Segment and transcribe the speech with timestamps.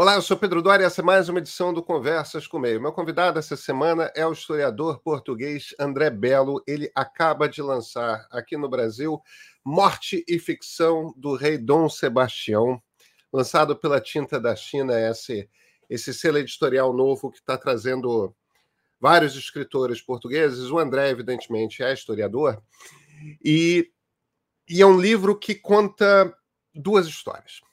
[0.00, 2.80] Olá, eu sou Pedro Doria e essa é mais uma edição do Conversas com Meio.
[2.80, 6.62] Meu convidado essa semana é o historiador português André Belo.
[6.68, 9.20] Ele acaba de lançar aqui no Brasil
[9.64, 12.80] Morte e Ficção do Rei Dom Sebastião,
[13.32, 15.50] lançado pela Tinta da China, esse,
[15.90, 18.32] esse selo editorial novo que está trazendo
[19.00, 20.70] vários escritores portugueses.
[20.70, 22.62] O André, evidentemente, é historiador.
[23.44, 23.90] E,
[24.68, 26.32] e é um livro que conta
[26.72, 27.66] duas histórias.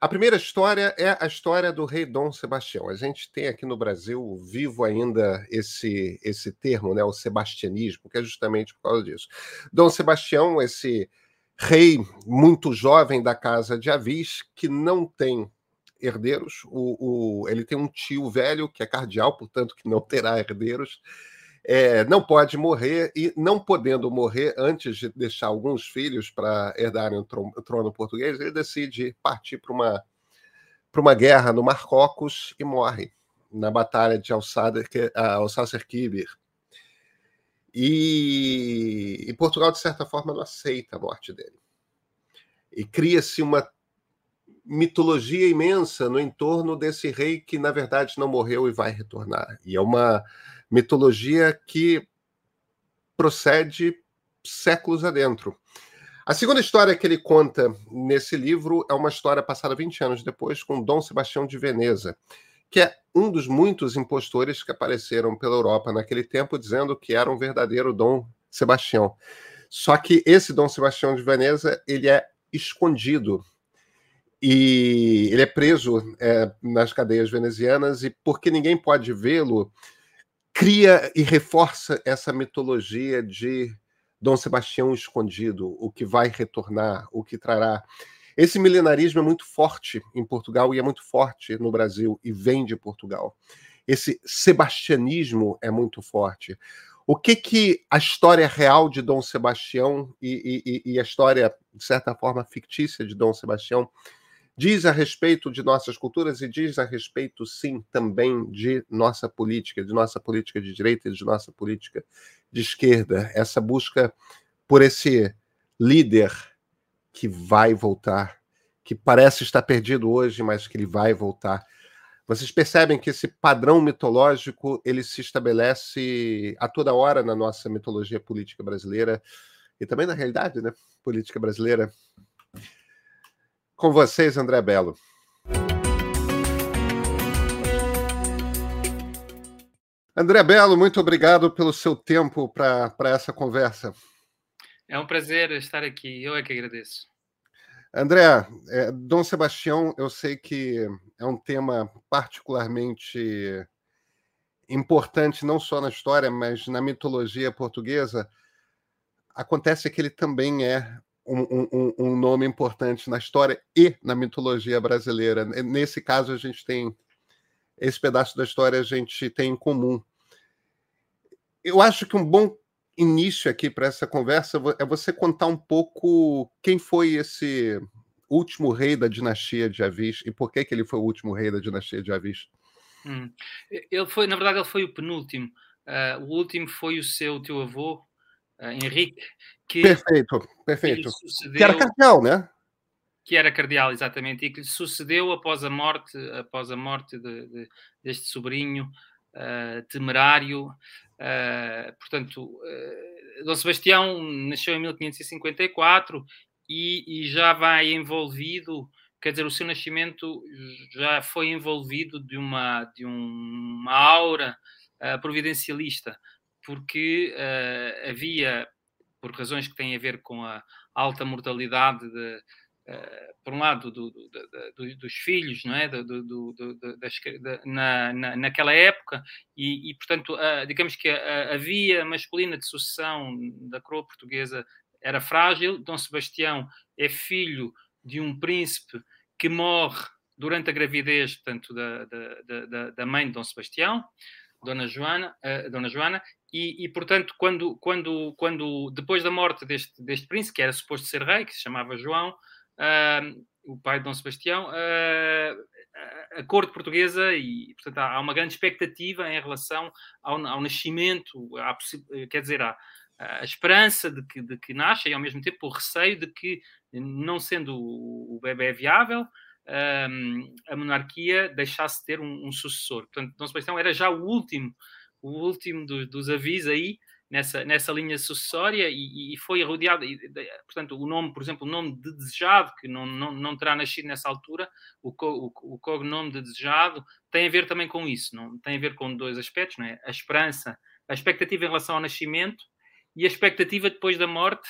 [0.00, 2.88] A primeira história é a história do rei Dom Sebastião.
[2.88, 8.16] A gente tem aqui no Brasil vivo ainda esse esse termo, né, o sebastianismo, que
[8.16, 9.28] é justamente por causa disso.
[9.70, 11.10] Dom Sebastião, esse
[11.58, 15.50] rei muito jovem da casa de Avis, que não tem
[16.00, 16.62] herdeiros.
[16.68, 20.98] O, o, ele tem um tio velho que é cardeal, portanto que não terá herdeiros
[21.72, 27.16] é, não pode morrer e, não podendo morrer antes de deixar alguns filhos para herdarem
[27.16, 30.04] o trono, português, ele decide partir para uma,
[30.90, 33.12] para uma guerra no Marrocos e morre
[33.52, 36.26] na batalha de Alsácer-Quibir.
[37.72, 41.60] E, e Portugal, de certa forma, não aceita a morte dele.
[42.72, 43.64] E cria-se uma
[44.64, 49.60] mitologia imensa no entorno desse rei que, na verdade, não morreu e vai retornar.
[49.64, 50.24] E é uma
[50.70, 52.06] mitologia que
[53.16, 53.94] procede
[54.44, 55.56] séculos adentro.
[56.24, 60.62] A segunda história que ele conta nesse livro é uma história passada 20 anos depois
[60.62, 62.16] com Dom Sebastião de Veneza,
[62.70, 67.30] que é um dos muitos impostores que apareceram pela Europa naquele tempo dizendo que era
[67.30, 69.16] um verdadeiro Dom Sebastião.
[69.68, 73.44] Só que esse Dom Sebastião de Veneza ele é escondido
[74.42, 79.72] e ele é preso é, nas cadeias venezianas e porque ninguém pode vê-lo,
[80.60, 83.74] cria e reforça essa mitologia de
[84.20, 87.82] Dom Sebastião escondido, o que vai retornar, o que trará.
[88.36, 92.66] Esse milenarismo é muito forte em Portugal e é muito forte no Brasil e vem
[92.66, 93.34] de Portugal.
[93.88, 96.58] Esse sebastianismo é muito forte.
[97.06, 101.82] O que que a história real de Dom Sebastião e, e, e a história, de
[101.82, 103.88] certa forma, fictícia de Dom Sebastião
[104.56, 109.84] diz a respeito de nossas culturas e diz a respeito, sim, também de nossa política,
[109.84, 112.04] de nossa política de direita e de nossa política
[112.52, 113.30] de esquerda.
[113.34, 114.12] Essa busca
[114.68, 115.34] por esse
[115.78, 116.30] líder
[117.12, 118.38] que vai voltar,
[118.84, 121.64] que parece estar perdido hoje, mas que ele vai voltar.
[122.26, 128.20] Vocês percebem que esse padrão mitológico ele se estabelece a toda hora na nossa mitologia
[128.20, 129.20] política brasileira
[129.80, 130.72] e também na realidade, né,
[131.02, 131.90] política brasileira.
[133.80, 134.94] Com vocês, André Belo.
[140.14, 143.94] André Belo, muito obrigado pelo seu tempo para essa conversa.
[144.86, 147.08] É um prazer estar aqui, eu é que agradeço.
[147.94, 150.86] André, é, Dom Sebastião, eu sei que
[151.18, 153.66] é um tema particularmente
[154.68, 158.28] importante, não só na história, mas na mitologia portuguesa.
[159.34, 164.80] Acontece que ele também é um, um, um, nome importante na história e na mitologia
[164.80, 165.44] brasileira.
[165.44, 166.94] Nesse caso, a gente tem
[167.78, 170.02] esse pedaço da história a gente tem em comum.
[171.64, 172.54] Eu acho que um bom
[172.96, 177.80] início aqui para essa conversa é você contar um pouco quem foi esse
[178.28, 181.50] último rei da dinastia de Avis e por que, que ele foi o último rei
[181.50, 182.48] da dinastia de Avis.
[183.04, 183.30] Hum.
[183.70, 185.50] Ele foi, na verdade, ele foi o penúltimo.
[185.86, 188.04] Uh, o último foi o seu teu avô,
[188.60, 189.22] Henrique,
[189.68, 191.10] que perfeito, perfeito.
[191.10, 192.48] Sucedeu, que era cardeal, né?
[193.24, 197.46] Que era cardeal, exatamente, e que lhe sucedeu após a morte, após a morte de,
[197.46, 197.68] de,
[198.02, 198.90] deste sobrinho
[199.34, 200.66] uh, temerário.
[200.66, 206.24] Uh, portanto, uh, Dom Sebastião nasceu em 1554
[206.68, 208.88] e, e já vai envolvido
[209.20, 210.42] quer dizer, o seu nascimento
[210.92, 214.56] já foi envolvido de uma, de uma aura
[215.02, 216.16] uh, providencialista,
[216.64, 218.68] porque uh, havia
[219.20, 220.62] por razões que têm a ver com a
[220.94, 222.36] alta mortalidade de,
[222.88, 224.30] uh, por um lado do, do,
[224.76, 227.14] do, dos filhos, não é, das,
[227.64, 229.22] na, na, naquela época
[229.56, 233.36] e, e portanto, uh, digamos que a, a, via masculina de sucessão
[233.68, 234.66] da coroa portuguesa
[235.02, 235.78] era frágil.
[235.78, 236.68] Dom Sebastião
[236.98, 237.72] é filho
[238.04, 239.00] de um príncipe
[239.38, 244.04] que morre durante a gravidez, portanto, da, da, da, da mãe de Dom Sebastião.
[244.62, 246.22] Dona Joana, uh, Dona Joana
[246.52, 251.06] e, e, portanto, quando, quando, quando depois da morte deste, deste príncipe, que era suposto
[251.06, 255.70] ser rei, que se chamava João, uh, o pai de Dom Sebastião, uh,
[256.36, 259.92] a corte portuguesa, e portanto há, uma grande expectativa em relação
[260.22, 261.76] ao, ao nascimento, à,
[262.30, 262.76] quer dizer, há
[263.20, 266.62] a esperança de que, de que nasça e ao mesmo tempo o receio de que,
[266.92, 269.26] não sendo o, o bebê viável,
[269.70, 273.02] um, a monarquia deixasse de ter um, um, sucessor.
[273.02, 274.74] Portanto, Dom Sebastião era já o último,
[275.22, 276.98] o último do, dos avisos aí
[277.30, 280.04] nessa, nessa linha sucessória e, e foi rodeado.
[280.04, 280.18] E,
[280.64, 284.06] portanto, o nome, por exemplo, o nome de desejado, que não, não, não terá nascido
[284.06, 284.68] nessa altura,
[285.02, 288.34] o, co, o, o cognome de desejado, tem a ver também com isso.
[288.34, 290.00] Não tem a ver com dois aspectos, não é?
[290.04, 290.76] A esperança,
[291.08, 292.64] a expectativa em relação ao nascimento
[293.14, 294.68] e a expectativa depois da morte,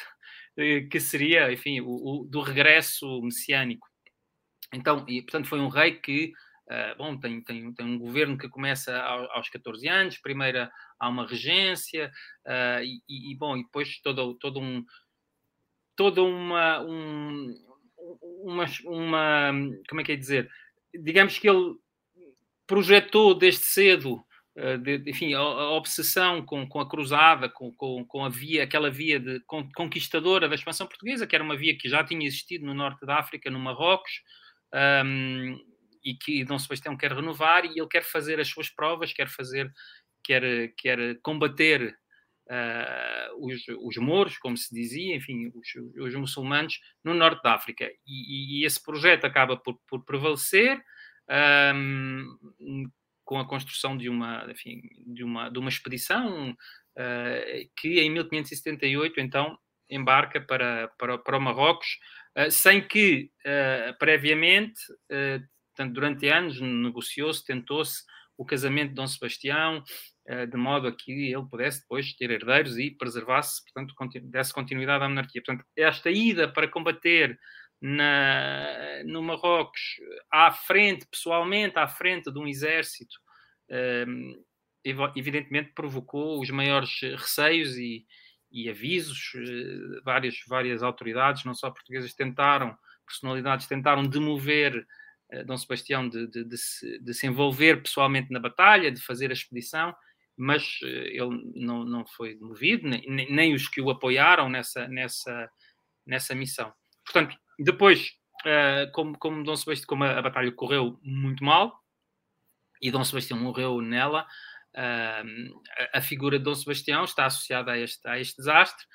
[0.58, 3.89] eh, que seria, enfim, o, o do regresso messiânico.
[4.72, 6.32] Então, e, portanto, foi um rei que,
[6.69, 10.69] uh, bom, tem, tem, tem um governo que começa aos 14 anos, primeiro
[10.99, 12.11] há uma regência,
[12.46, 14.84] uh, e, e, bom, e depois todo, todo um,
[15.96, 17.55] toda uma, um,
[18.44, 19.52] uma, uma,
[19.88, 20.50] como é que é dizer,
[20.94, 21.75] digamos que ele
[22.66, 24.25] projetou desde cedo
[24.56, 28.64] eh, de, enfim, a, a, obsessão com, com a cruzada, com, com, com, a via,
[28.64, 29.40] aquela via de
[29.75, 33.19] conquistadora da expansão portuguesa, que era uma via que já tinha existido no norte da
[33.19, 34.23] África, no Marrocos,
[35.05, 35.58] um,
[36.05, 39.70] e que Dom Sebastião quer renovar e ele quer fazer as suas provas, quer fazer,
[40.25, 41.94] quer, quer combater
[42.49, 45.69] uh, os, os mouros, como se dizia, enfim, os,
[46.06, 47.90] os muçulmanos no norte da África.
[48.06, 50.81] E, e, esse projeto acaba por, por prevalecer.
[51.75, 52.37] Um,
[53.31, 59.20] com a construção de uma, enfim, de uma, de uma expedição uh, que em 1578
[59.20, 59.56] então
[59.90, 61.98] embarca para, para, para o Marrocos
[62.34, 64.81] eh, sem que uh, previamente,
[65.69, 68.04] portanto, durante anos, negociou-se, tentou-se
[68.37, 69.82] o casamento de Dom Sebastião,
[70.48, 75.08] de modo a que ele pudesse depois ter herdeiros e preservasse, portanto, desse continuidade à
[75.08, 75.42] monarquia.
[75.44, 77.38] Portanto, esta ida para combater
[77.82, 79.81] na, no Marrocos,
[80.31, 83.19] à frente, pessoalmente, à frente de um exército,
[85.14, 88.06] evidentemente provocou os maiores receios e,
[88.50, 92.76] e avisos, eh, várias, várias autoridades, não só portuguesas, tentaram,
[93.06, 94.87] personalidades tentaram demover
[95.31, 99.31] eh, Dom Sebastião de, de, de, se, de, se, envolver pessoalmente na batalha, de fazer
[99.31, 99.94] a expedição,
[100.37, 105.50] mas eh, ele não, não foi demovido, nem, nem os que o apoiaram nessa, nessa,
[106.05, 106.73] nessa missão.
[107.05, 108.12] Portanto, depois,
[108.94, 111.79] como, como, Dom Sebastião, como a, batalha correu muito mal,
[112.81, 114.26] e Dom Sebastião morreu nela,
[114.75, 118.87] a figura de Dom Sebastião está associada a este, a este desastre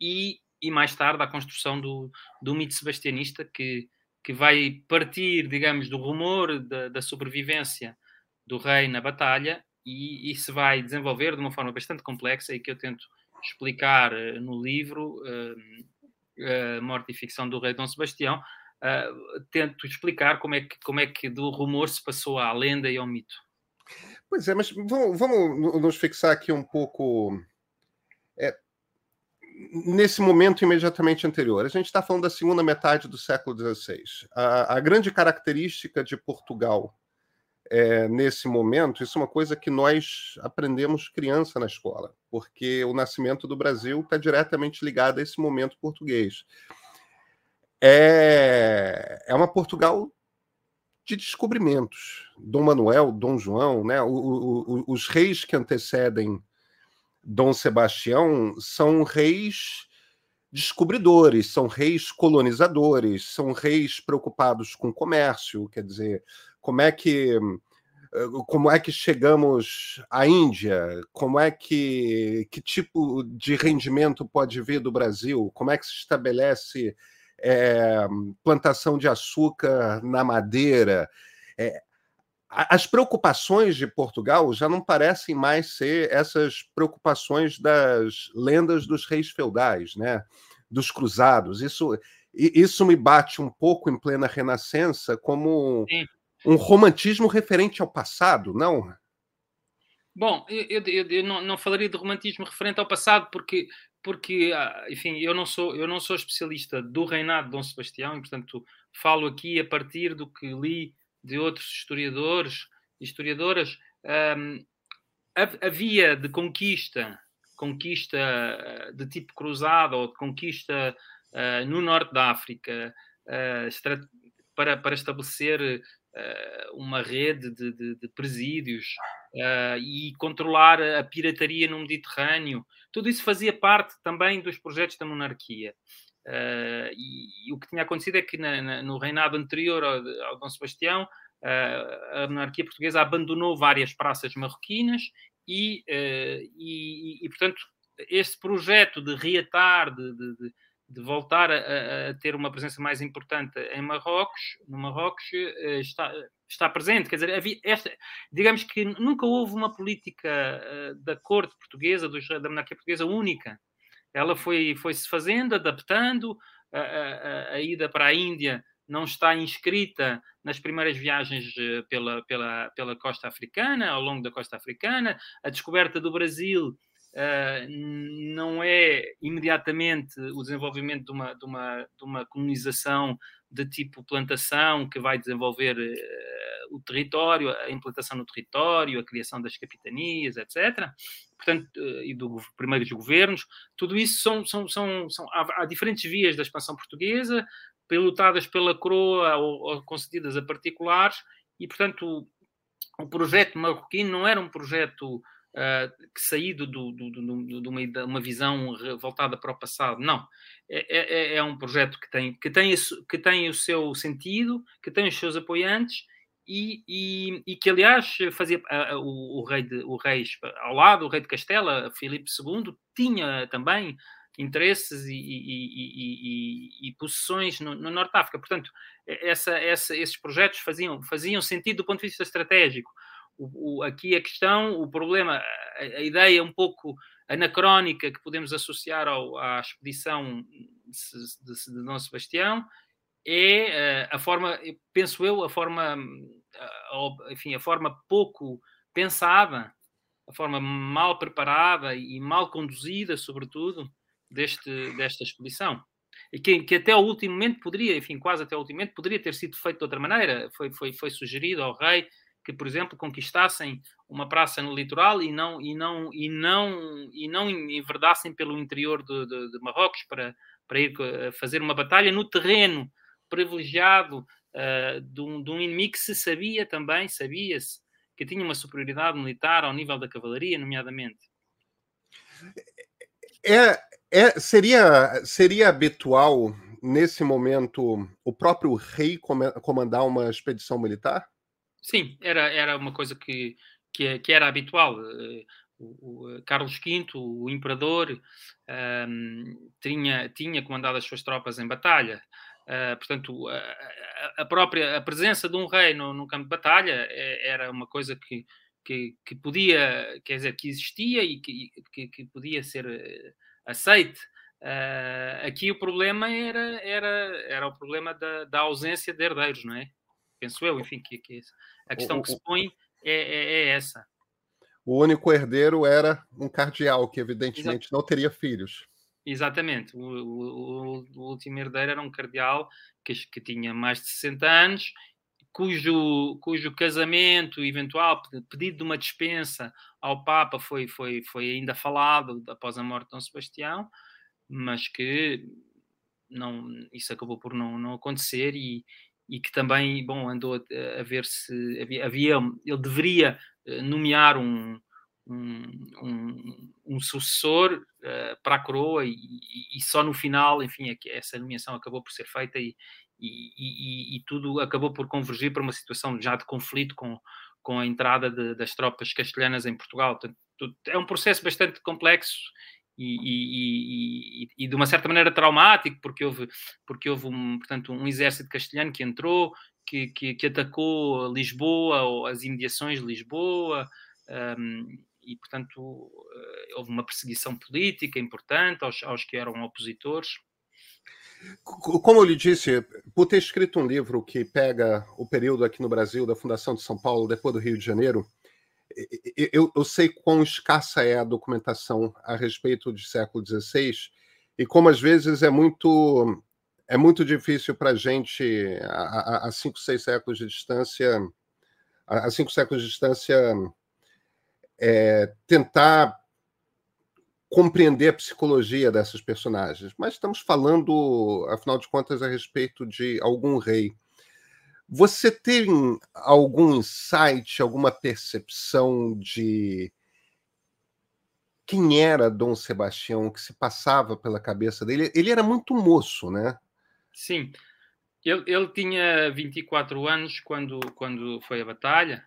[0.00, 2.10] e, e mais tarde à construção do,
[2.40, 3.88] do mito sebastianista que,
[4.22, 7.96] que vai partir, digamos, do rumor da, da sobrevivência
[8.46, 12.60] do rei na batalha e, e, se vai desenvolver de uma forma bastante complexa e
[12.60, 13.04] que eu tento
[13.42, 18.40] explicar uh, no livro uh, Morte e Ficção do Rei Dom Sebastião.
[18.82, 22.90] Uh, tento explicar como é, que, como é que do rumor se passou à lenda
[22.90, 23.34] e ao mito.
[24.28, 27.40] Pois é, mas vamos, vamos nos fixar aqui um pouco
[28.38, 28.56] é,
[29.86, 31.64] nesse momento imediatamente anterior.
[31.64, 34.02] A gente está falando da segunda metade do século XVI.
[34.34, 36.98] A, a grande característica de Portugal
[37.70, 42.92] é, nesse momento, isso é uma coisa que nós aprendemos criança na escola, porque o
[42.92, 46.44] nascimento do Brasil está diretamente ligado a esse momento português.
[47.80, 50.10] É, é uma Portugal
[51.04, 52.30] de descobrimentos.
[52.38, 54.00] Dom Manuel, Dom João, né?
[54.02, 56.42] O, o, os reis que antecedem
[57.22, 59.86] Dom Sebastião são reis
[60.52, 66.22] descobridores, são reis colonizadores, são reis preocupados com comércio, quer dizer,
[66.60, 67.38] como é que
[68.46, 71.00] como é que chegamos à Índia?
[71.12, 75.50] Como é que que tipo de rendimento pode vir do Brasil?
[75.52, 76.96] Como é que se estabelece
[77.44, 78.08] é,
[78.42, 81.08] plantação de açúcar na madeira.
[81.58, 81.82] É,
[82.48, 89.30] as preocupações de Portugal já não parecem mais ser essas preocupações das lendas dos reis
[89.30, 90.24] feudais, né?
[90.70, 91.60] dos cruzados.
[91.60, 91.98] Isso,
[92.32, 96.06] isso me bate um pouco em plena Renascença como Sim.
[96.46, 98.92] um romantismo referente ao passado, não?
[100.16, 103.66] Bom, eu, eu, eu não, não, falaria de romantismo referente ao passado, porque
[104.04, 108.16] porque, ah, enfim, eu não sou eu não sou especialista do reinado de Dom Sebastião
[108.16, 110.94] e, portanto, falo aqui a partir do que li
[111.24, 112.68] de outros historiadores
[113.00, 113.78] historiadoras.
[114.04, 114.64] Um,
[115.34, 117.18] a, a, via de conquista,
[117.56, 120.94] conquista ah, de tipo cruzado ou de conquista
[121.32, 122.94] uh, no norte da África
[123.26, 124.06] uh,
[124.54, 128.84] para, para estabelecer uh, uma rede de, de, de presídios
[129.80, 135.74] e controlar a pirataria no Mediterrâneo, tudo isso fazia parte também dos projetos da monarquia.
[136.24, 139.96] Uh, e, e, o que tinha acontecido é que na, na, no reinado anterior ao,
[140.28, 145.02] ao Dom Sebastião, uh, a monarquia portuguesa abandonou várias praças marroquinas
[145.46, 147.60] e, uh, e, e, portanto,
[148.08, 150.54] este projeto de reatar, de, de,
[150.88, 155.24] de voltar a, a, ter uma presença mais importante em Marrocos, no Marrocos
[155.80, 156.12] está,
[156.54, 157.08] está presente.
[157.08, 157.90] Quer dizer, havia esta,
[158.32, 163.58] digamos que nunca houve uma política uh, da corte portuguesa, do, da monarquia portuguesa única.
[164.12, 166.36] Ela foi, foi se fazendo, adaptando.
[166.72, 171.52] A, a, a ida para a Índia não está inscrita nas primeiras viagens
[171.88, 175.18] pela, pela, pela costa africana, ao longo da costa africana.
[175.42, 176.76] A descoberta do Brasil
[177.16, 177.70] Uh,
[178.34, 183.16] não é imediatamente o desenvolvimento de uma, de uma, de uma colonização
[183.54, 189.40] de tipo plantação que vai desenvolver uh, o território, a implantação no território, a criação
[189.40, 190.90] das capitanias, etc.
[191.36, 193.46] Portanto, uh, e dos primeiros governos,
[193.76, 197.46] tudo isso são, são, são, são há, há, diferentes vias da expansão portuguesa,
[197.86, 201.18] pilotadas pela coroa ou, ou concedidas a particulares,
[201.60, 202.04] e portanto
[202.98, 205.22] o, o projeto marroquino não era um projeto
[205.54, 210.00] uh, que saído do, do, do, de uma, uma, visão voltada para o passado.
[210.00, 210.26] Não.
[210.68, 212.74] É, é, é, um projeto que tem, que, tem,
[213.08, 216.04] que tem o seu sentido, que tem os seus apoiantes
[216.46, 220.24] e, e, e que, aliás, fazia uh, o, o, rei de, o rei
[220.62, 223.96] ao lado, o rei de Castela, Filipe II, tinha também
[224.36, 228.38] interesses e, e, e, e posições no, no, Norte de África.
[228.38, 228.70] Portanto,
[229.06, 232.90] essa, essa, esses projetos faziam, faziam sentido do ponto de vista estratégico
[233.38, 236.94] o, o, aqui a questão, o problema, a, a, ideia um pouco
[237.28, 242.64] anacrónica que podemos associar ao, à expedição de, de, de Dom Sebastião
[243.26, 244.58] é uh, a forma,
[244.92, 245.96] penso eu, a forma,
[247.30, 248.60] enfim, a forma pouco
[248.92, 249.72] pensada,
[250.28, 253.90] a forma mal preparada e mal conduzida, sobretudo,
[254.30, 255.82] deste, desta expedição.
[256.32, 259.20] E que, que, até ao último momento poderia, enfim, quase até ao último momento, poderia
[259.20, 260.50] ter sido feito de outra maneira.
[260.56, 262.06] Foi, foi, foi sugerido ao rei
[262.44, 267.28] que, por exemplo, conquistassem uma praça no litoral e não e não e não e
[267.28, 270.34] não enverdassem pelo interior de, de, de Marrocos para
[270.66, 272.90] para ir eh, fazer uma batalha no terreno
[273.28, 274.18] privilegiado
[274.54, 277.84] uh, de, um, de um inimigo que se sabia também sabia-se
[278.16, 281.30] que tinha uma superioridade militar ao nível da cavalaria, nomeadamente.
[283.44, 283.78] É,
[284.10, 291.28] é seria seria habitual nesse momento o próprio rei comandar uma expedição militar?
[291.84, 293.58] Sim, era, era uma coisa que,
[293.92, 294.98] que, que era habitual.
[295.00, 295.44] Eh,
[295.78, 298.18] o, o, Carlos V, o imperador, um,
[298.68, 299.44] ehm,
[299.80, 302.22] tinha, tinha comandado as suas tropas em batalha.
[302.62, 307.06] Uh, portanto, a, a, própria a presença de um rei no, no campo de batalha
[307.10, 308.46] é, era uma coisa que,
[308.82, 313.34] que, que, podia, quer dizer, que existia e que, que, que podia ser eh,
[313.66, 314.20] aceite.
[314.62, 317.08] Uh, aqui o problema era, era,
[317.48, 319.90] era o problema da, da ausência de herdeiros, não é?
[320.44, 321.40] penso eu, enfim, que, que
[321.88, 322.72] a questão o, que se põe
[323.02, 324.06] é, é, é, essa.
[324.84, 328.86] O único herdeiro era um cardeal, que evidentemente não teria filhos.
[329.26, 332.68] Exatamente, o, o, o, último herdeiro era um cardeal
[333.02, 334.92] que, que tinha mais de 60 anos,
[335.50, 342.42] cujo, cujo casamento eventual, pedido de uma dispensa ao Papa foi, foi, foi ainda falado
[342.48, 343.88] após a morte de Dom Sebastião,
[344.46, 345.46] mas que
[346.28, 348.84] não, isso acabou por não, não acontecer e,
[349.28, 354.36] e que também, bom, andou a, a ver se havia, havia, ele deveria eh, nomear
[354.36, 354.78] um,
[355.26, 355.62] um,
[356.02, 361.16] um, um sucessor uh, para a coroa e, e, e, só no final, enfim, é
[361.16, 362.76] essa nomeação acabou por ser feita e,
[363.18, 367.18] e, tudo acabou por convergir para uma situação já de conflito com,
[367.62, 370.18] com a entrada de, das tropas castelhanas em Portugal.
[370.18, 370.36] Portanto,
[370.86, 372.38] é um processo bastante complexo
[372.96, 376.48] e, e, e, e, de uma certa maneira traumático, porque houve,
[376.86, 379.52] porque houve um, portanto, um exército castelhano que entrou,
[379.86, 383.88] que, que, que atacou Lisboa ou as imediações de Lisboa,
[384.58, 390.38] um, e portanto eh, houve uma perseguição política importante aos, aos que eram opositores.
[391.62, 392.82] Como eu lhe disse,
[393.14, 396.82] por ter escrito um livro que pega o período aqui no Brasil da Fundação de
[396.82, 398.26] São Paulo, depois do Rio de Janeiro,
[399.52, 403.92] eu, eu, sei quão escassa é a documentação a respeito do século XVI
[404.58, 406.42] e como às vezes é muito
[406.86, 411.20] é muito difícil para a gente a, a, cinco seis séculos de distância
[412.06, 413.36] a, cinco séculos de distância
[414.80, 416.18] é, tentar
[417.48, 419.94] compreender a psicologia dessas personagens.
[419.96, 423.94] Mas estamos falando afinal de contas a respeito de algum rei
[424.88, 425.66] você tem
[426.14, 429.92] algum insight, alguma percepção de
[431.66, 435.10] quem era Dom Sebastião, que se passava pela cabeça dele?
[435.14, 436.58] Ele era muito moço, né?
[437.12, 437.52] Sim.
[438.24, 442.24] Ele, ele tinha 24 anos quando, quando foi a batalha.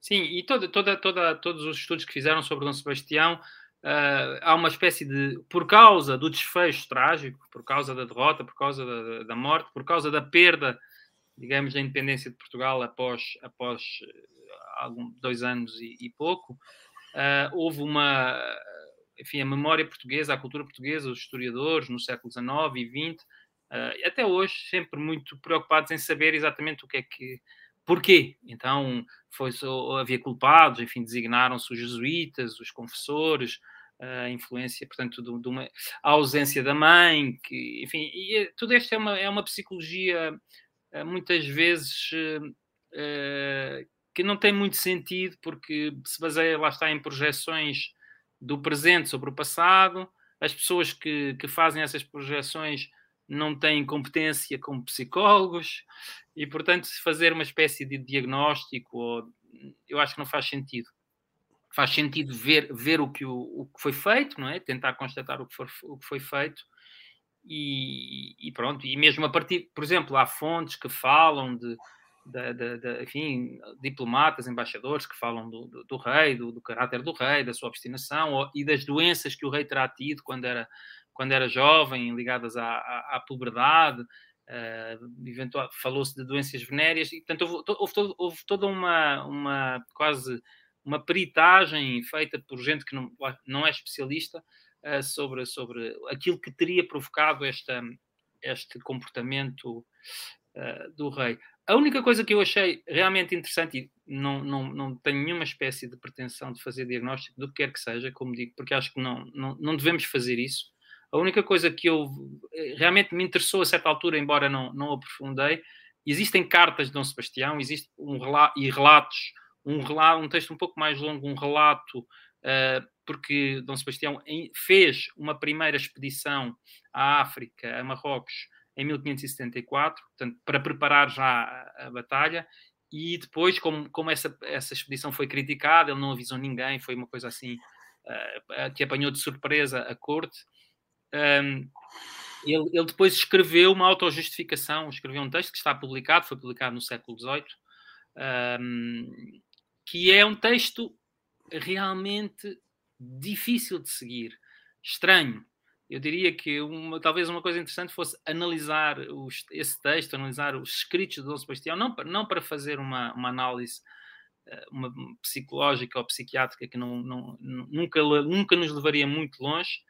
[0.00, 3.40] Sim, e toda, toda, toda, todos os estudos que fizeram sobre Dom Sebastião
[3.82, 8.54] Uh, há uma espécie de, por causa do desfecho trágico, por causa da derrota, por
[8.54, 10.78] causa da, da morte, por causa da perda,
[11.40, 13.82] digamos, da independência de Portugal após, após
[14.76, 18.38] algum, dois anos e, e pouco, uh, houve uma,
[19.18, 23.24] enfim, a memória portuguesa, a cultura portuguesa, os historiadores no século XIX e XX,
[23.72, 27.40] uh, até hoje, sempre muito preocupados em saber exatamente o que é que,
[27.86, 28.36] porquê.
[28.44, 29.50] Então, foi,
[29.98, 33.58] havia culpados, enfim, designaram-se os jesuítas, os confessores,
[33.98, 35.68] a influência, portanto, de, uma
[36.02, 40.32] a ausência da mãe, que, enfim, e eh, tudo isto é uma, é uma psicologia
[41.04, 47.92] muitas vezes uh, que não tem muito sentido porque se baseia, lá está, em projeções
[48.40, 50.08] do presente sobre o passado.
[50.40, 52.88] As pessoas que, que fazem essas projeções
[53.28, 55.84] não têm competência como psicólogos
[56.34, 59.28] e, portanto, fazer uma espécie de diagnóstico, ou,
[59.88, 60.88] eu acho que não faz sentido.
[61.72, 64.58] Faz sentido ver, ver o, que o, o que foi feito, não é?
[64.58, 66.64] Tentar constatar o que, for, o que foi feito
[67.44, 68.86] e, e, pronto.
[68.86, 71.76] E mesmo a partir, por exemplo, há fontes que falam de,
[72.26, 77.02] de, de, de enfim, diplomatas, embaixadores que falam do, do, do rei, do, do, caráter
[77.02, 80.44] do rei, da sua obstinação ou, e das doenças que o rei terá tido quando
[80.44, 80.68] era,
[81.12, 84.02] quando era jovem, ligadas à, à, à puberdade.
[84.50, 90.42] Uh, falou-se de doenças venéreas e portanto houve, houve, houve, toda uma, uma quase
[90.84, 93.12] uma peritagem feita por gente que não,
[93.46, 94.42] não é especialista
[94.84, 97.82] uh, sobre, sobre aquilo que teria provocado esta,
[98.42, 99.78] este comportamento
[100.56, 101.38] uh, do rei.
[101.66, 105.88] A única coisa que eu achei realmente interessante, e não, não, não tenho nenhuma espécie
[105.88, 109.00] de pretensão de fazer diagnóstico do que quer que seja, como digo, porque acho que
[109.00, 110.64] não, não, não devemos fazer isso.
[111.12, 112.08] A única coisa que eu
[112.52, 115.62] eh, realmente me interessou a certa altura, embora não, não aprofundei,
[116.06, 119.32] existem cartas de Dom Sebastião, existe um relato, e relatos,
[119.64, 124.22] um, relato, um texto um pouco mais longo, um relato, uh, porque Dom Sebastião
[124.54, 126.54] fez uma primeira expedição
[126.92, 132.46] à África, a Marrocos, em 1574, portanto, para preparar já a, batalha.
[132.92, 137.08] E depois, como, como essa, essa expedição foi criticada, ele não avisou ninguém, foi uma
[137.08, 140.38] coisa assim uh, que apanhou de surpresa a corte.
[141.12, 141.68] Um,
[142.44, 146.80] ele, ele, depois escreveu uma autojustificação, escreveu um texto que está publicado, foi publicado no
[146.80, 147.44] século XVIII,
[148.60, 149.40] um,
[149.84, 150.96] que é um texto
[151.50, 152.56] realmente
[153.00, 154.38] difícil de seguir,
[154.82, 155.44] estranho,
[155.88, 160.76] eu diria que uma, talvez uma coisa interessante fosse analisar os, esse texto, analisar os
[160.76, 163.80] escritos de Dom Sebastião, não, não para fazer uma, uma análise
[164.46, 169.80] eh, uma psicológica ou psiquiátrica que não, não, nunca, nunca nos levaria muito longe,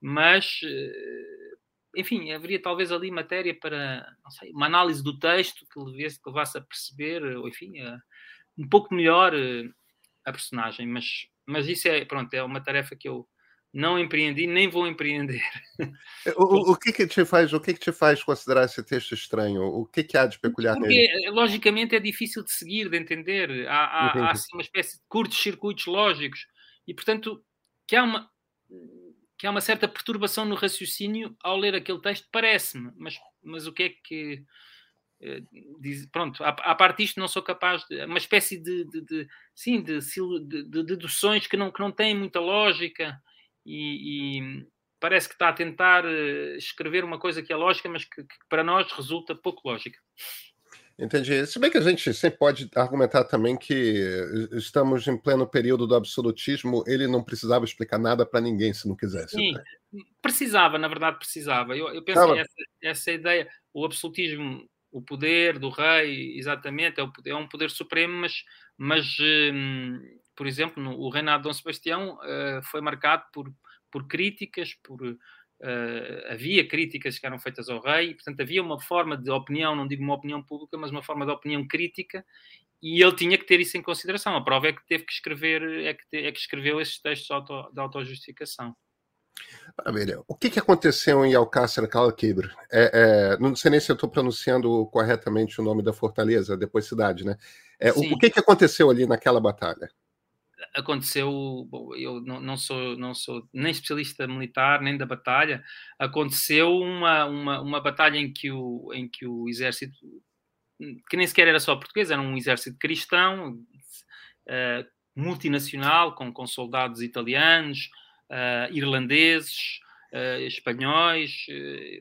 [0.00, 1.54] mas, eh,
[1.96, 6.58] enfim, haveria talvez ali matéria para, sei, uma análise do texto que levasse, que levasse
[6.58, 7.98] a perceber, ou enfim, a,
[8.58, 9.68] um pouco melhor eh,
[10.24, 13.28] a personagem, mas, mas isso é, pronto, é uma tarefa que eu
[13.72, 15.42] não empreendi nem vou empreender.
[16.36, 19.62] O, o, que que te faz, o que que te faz considerar esse texto estranho?
[19.64, 21.30] O que que há de peculiar Porque, nele?
[21.30, 23.66] logicamente é difícil de seguir, de entender.
[23.66, 26.46] Há, há, há assim, uma espécie de curtos circuitos lógicos
[26.86, 27.44] e, portanto,
[27.88, 28.30] que há uma
[29.36, 33.72] que há uma certa perturbação no raciocínio ao ler aquele texto, parece-me, mas, mas o
[33.72, 34.42] que é que eh,
[35.80, 39.82] diz, pronto, à, parte disto não sou capaz de uma espécie de, de, de sim,
[39.82, 43.16] de, de, de deduções que não, que não têm muita lógica
[43.64, 44.66] e, e,
[44.98, 48.34] parece que está a tentar eh, escrever uma coisa que é lógica, mas que, que
[48.48, 49.98] para nós resulta pouco lógica.
[50.98, 51.46] Entendi.
[51.46, 53.74] Se bem que a gente sempre pode argumentar também que
[54.52, 58.94] estamos em pleno período do absolutismo, ele não precisava explicar nada para ninguém se não
[58.94, 59.36] quisesse.
[59.36, 59.62] Sim, né?
[60.20, 61.76] precisava, na verdade precisava.
[61.76, 67.02] Eu, eu penso que essa, essa ideia, o absolutismo, o poder do rei, exatamente, é,
[67.02, 68.44] o, é um poder supremo, mas,
[68.76, 69.98] mas hum,
[70.36, 73.52] por exemplo, no, o reinado de Dom Sebastião uh, foi marcado por,
[73.90, 75.18] por críticas, por, uh,
[76.28, 79.88] havia críticas que eram feitas ao rei, e, portanto havia uma forma de opinião, não
[79.88, 82.24] digo uma opinião pública, mas uma forma de opinião crítica,
[82.82, 84.36] e ele tinha que ter isso em consideração.
[84.36, 87.70] A prova é que teve que escrever, é que, é que escreveu esses textos auto,
[87.72, 88.76] de autojustificação.
[89.76, 90.22] Maravilha.
[90.28, 92.50] O que, que aconteceu em Alcácer Calquebre?
[92.70, 96.86] É, é, não sei nem se eu estou pronunciando corretamente o nome da fortaleza, depois
[96.86, 97.36] cidade, né?
[97.80, 99.88] É, o, o, que, que aconteceu ali naquela batalha?
[100.74, 105.62] aconteceu, bom, eu não, não, sou, não sou nem especialista militar, nem da batalha,
[105.98, 109.98] aconteceu uma, uma, uma batalha em que, o, em que o exército,
[111.08, 113.54] que nem sequer era só português, era um exército cristão,
[114.48, 117.90] uh, multinacional, com, com soldados italianos,
[118.32, 119.80] uh, irlandeses,
[120.12, 121.46] uh, espanhóis,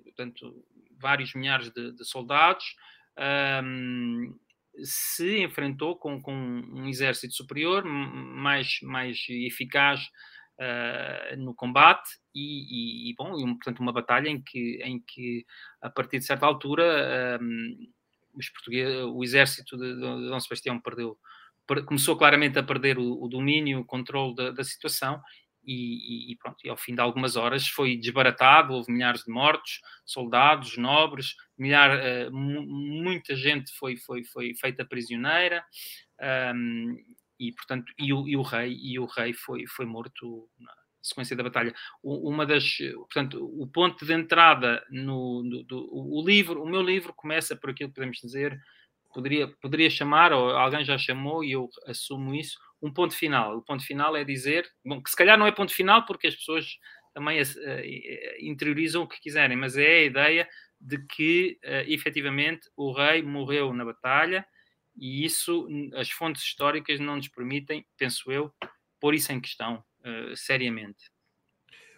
[0.04, 0.66] portanto,
[1.00, 2.66] vários milhares de, de soldados,
[4.84, 10.00] se enfrentou com, com um exército superior, mais, mais eficaz
[10.62, 15.46] uh, no combate e, e, e bom, e, portanto, uma batalha em que, em que
[15.82, 17.90] a partir de certa altura, um,
[18.34, 18.46] os
[19.14, 21.18] o exército de, de Dom Sebastião perdeu,
[21.68, 25.22] per, começou claramente a perder o, o domínio, o controle da, da situação
[25.64, 29.80] e, e, pronto, e ao fim de algumas horas foi desbaratado, houve milhares de mortos,
[30.06, 35.64] soldados, nobres, milhar, uh, muita gente foi, foi, foi feita prisioneira,
[36.56, 36.96] um,
[37.40, 40.72] e portanto, e o, e o, rei, e o rei foi, foi morto na
[41.02, 41.74] sequência da batalha.
[42.04, 46.82] O, uma das, portanto, o ponto de entrada no, no do, o livro, o meu
[46.82, 48.60] livro começa por aquilo que podemos dizer,
[49.14, 53.58] poderia, poderia chamar, ou alguém já chamou, e eu assumo isso, um ponto final.
[53.58, 56.36] O ponto final é dizer, bom, que se calhar não é ponto final porque as
[56.36, 56.78] pessoas
[57.14, 57.46] também uh,
[58.40, 63.74] interiorizam o que quiserem, mas é a ideia de que uh, efetivamente o rei morreu
[63.74, 64.46] na batalha
[64.96, 68.54] e isso, as fontes históricas não nos permitem, penso eu,
[69.00, 69.84] pôr isso em questão
[70.36, 71.12] seriamente.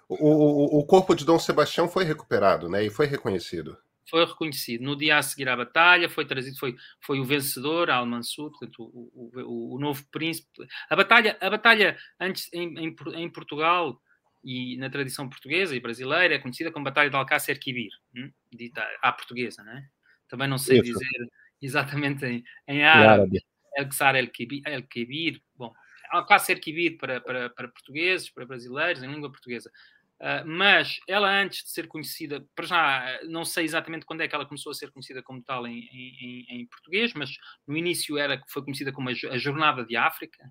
[0.08, 2.84] O, o, o, corpo de Dom Sebastião foi recuperado, né?
[2.84, 3.78] E foi reconhecido.
[4.10, 4.84] Foi reconhecido.
[4.84, 9.32] No dia a seguir à batalha, foi trazido, foi, foi o vencedor, Al-Mansur, portanto, o,
[9.36, 10.50] o, o, novo príncipe.
[10.90, 14.00] A batalha, a batalha antes em, em, em, Portugal
[14.44, 18.30] e na tradição portuguesa e brasileira é conhecida como Batalha de Alcácer Quibir, hum?
[18.52, 19.88] dita à portuguesa, né?
[20.28, 20.94] Também não sei Isso.
[20.94, 21.30] dizer
[21.62, 23.40] exatamente em, em árabe.
[23.78, 25.42] El-Qsar El-Kibir.
[25.56, 25.74] Bom,
[26.12, 29.72] Alcácer Quibir para, para, para portugueses, para brasileiros, em língua portuguesa.
[30.24, 34.34] Uh, mas ela, antes de ser conhecida, para já não sei exatamente quando é que
[34.34, 37.32] ela começou a ser conhecida como tal em, em, em português, mas
[37.68, 40.42] no início era foi conhecida como a, a Jornada de África,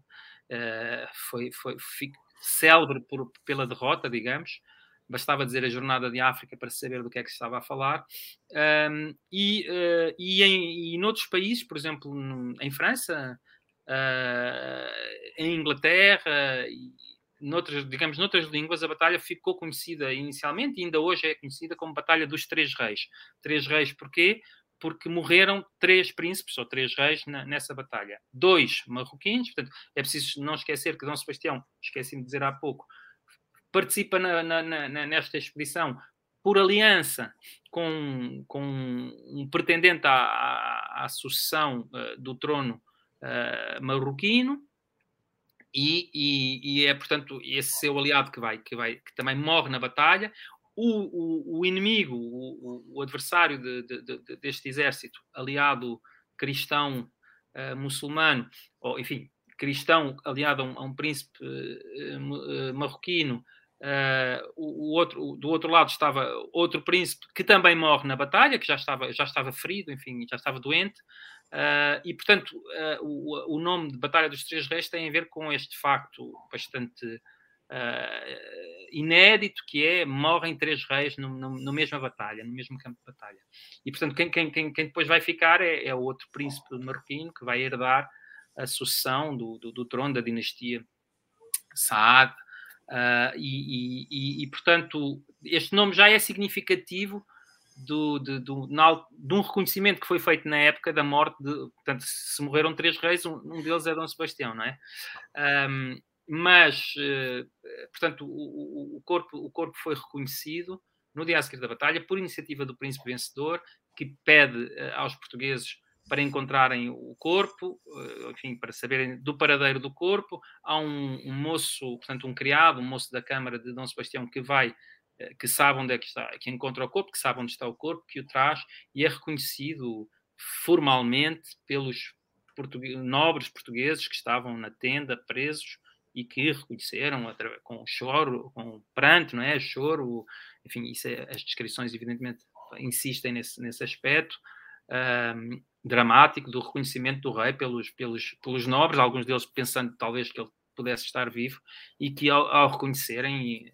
[0.51, 4.61] uh, foi, foi, foi célebre por, pela derrota, digamos,
[5.09, 7.63] bastava dizer a Jornada de África para saber do que é que se estava a
[7.63, 8.05] falar.
[8.91, 12.13] Um, e, uh, e, em, e noutros países, por exemplo,
[12.61, 13.41] em França,
[15.39, 16.67] em Inglaterra,
[17.43, 21.93] noutras, digamos, noutras línguas, a batalha ficou conhecida inicialmente e ainda hoje é conhecida como
[21.93, 23.09] Batalha dos Três Reis.
[23.43, 24.41] Três Reis porquê?
[24.79, 28.21] Porque morreram três príncipes ou três reis na, nessa batalha.
[28.33, 32.85] Dois marroquinos, portanto, é preciso não esquecer que Dom Sebastião, esqueci-me de dizer há pouco,
[33.71, 35.97] participa na, na, nesta expedição
[36.43, 37.33] por aliança
[37.71, 42.83] com, com um pretendente à, à, à sucessão uh, do trono
[43.23, 44.61] uh, marroquino,
[45.75, 49.71] e, e, e, é portanto esse seu aliado que vai que vai que também morre
[49.71, 50.33] na batalha
[50.77, 56.01] o, o, o inimigo o, o adversário de, de, de, deste exército aliado
[56.37, 57.09] cristão
[57.57, 58.49] uh, muçulmano
[58.81, 63.45] ou enfim cristão aliado a um, a um príncipe uh, marroquino
[63.83, 68.67] Uh, o, outro, do outro lado estava outro príncipe que também morre na batalha, que
[68.67, 71.03] já estava, já estava ferido, enfim, já estava doente.
[71.53, 75.29] Uh, e, portanto, uh, o, o, nome de Batalha dos Três Reis tem a ver
[75.29, 77.21] com este facto bastante
[78.93, 83.39] inédito, que é morrem três reis no, mesma batalha, no mesmo campo de batalha.
[83.83, 87.33] E, portanto, quem, quem, quem, quem depois vai ficar é, é, o outro príncipe marroquino
[87.33, 88.11] que vai herdar
[88.59, 90.85] a sucessão do, do, do trono da dinastia
[91.75, 92.35] Saad,
[92.89, 97.25] Uh, e, e, e, portanto, este nome já é significativo
[97.85, 101.53] do, de, do, na, de um reconhecimento que foi feito na época da morte de.
[101.75, 104.79] Portanto, se morreram três reis, um, um deles é Dom Sebastião, não é?
[105.69, 107.49] Um, mas, uh,
[107.91, 110.81] portanto, o, o, corpo, o corpo foi reconhecido
[111.15, 113.61] no dia a seguir da batalha por iniciativa do príncipe vencedor,
[113.97, 115.77] que pede uh, aos portugueses
[116.09, 120.41] para encontrarem o corpo, eh, enfim, para saberem do paradeiro do corpo.
[120.63, 124.41] Há um, um, moço, portanto, um criado, um moço da Câmara de Dom Sebastião que
[124.41, 124.75] vai, eh,
[125.39, 127.75] que sabe onde é que está, que encontra o corpo, que sabe onde está o
[127.75, 128.61] corpo, que o traz
[128.95, 130.09] e é reconhecido
[130.65, 132.15] formalmente pelos
[132.57, 135.79] portugueses, nobres portugueses que estavam na tenda presos
[136.15, 139.59] e que reconheceram com choro, com pranto, não é?
[139.59, 140.27] Choro,
[140.65, 142.45] enfim, isso é, as descrições evidentemente
[142.79, 144.37] insistem nesse, nesse aspecto
[145.37, 150.41] um, dramático do reconhecimento do rei pelos, pelos, pelos nobres, alguns deles pensando talvez que
[150.41, 151.61] ele pudesse estar vivo,
[151.99, 153.73] e que ao, ao reconhecerem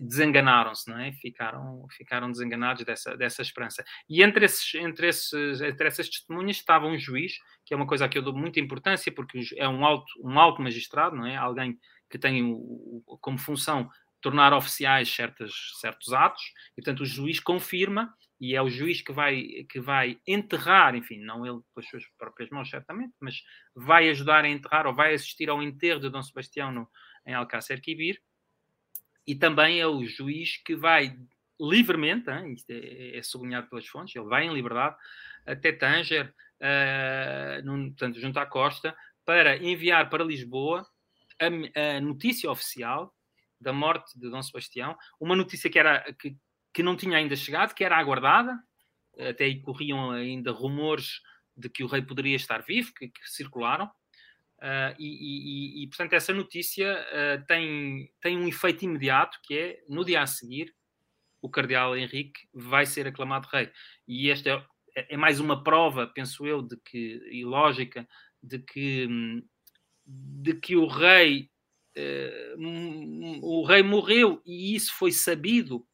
[0.00, 1.12] desenganaram-se, não é?
[1.12, 3.84] Ficaram, ficaram desenganados dessa, dessa esperança.
[4.08, 7.34] E entre, esses, entre, esses, entre essas testemunhas estava um juiz,
[7.64, 10.38] que é uma coisa a que eu dou muita importância, porque é um alto, um
[10.38, 11.36] alto magistrado, não é?
[11.36, 17.38] Alguém que tem o, como função tornar oficiais certos certos atos, e portanto o juiz
[17.38, 21.88] confirma e é o juiz que vai, que vai enterrar, enfim, não ele com as
[21.88, 23.42] suas próprias mãos, certamente, mas
[23.74, 26.88] vai ajudar a enterrar ou vai assistir ao enterro de Dom Sebastião no,
[27.26, 28.20] em Alcácer Quibir,
[29.26, 31.18] e também é o juiz que vai
[31.60, 34.96] livremente, hein, isto é, é, sublinhado pelas fontes, ele vai em liberdade
[35.44, 40.86] até Tanger, uh, junto à costa, para enviar para Lisboa
[41.40, 43.12] a, a, notícia oficial
[43.60, 46.36] da morte de Dom Sebastião, uma notícia que, era, que,
[46.74, 48.58] que não tinha ainda chegado, que era aguardada,
[49.18, 51.20] até aí corriam ainda rumores
[51.56, 53.90] de que o rei poderia estar vivo, que, que circularam,
[54.58, 59.84] uh, e, e, e, portanto essa notícia uh, tem, tem um efeito imediato, que é,
[59.88, 60.74] no dia a seguir,
[61.40, 63.70] o cardeal Henrique vai ser aclamado rei.
[64.06, 64.66] E esta
[64.96, 68.08] é, é mais uma prova, penso eu, de que, e lógica,
[68.42, 69.08] de que,
[70.04, 71.50] de que o rei
[71.96, 75.86] uh, o rei morreu e isso foi sabido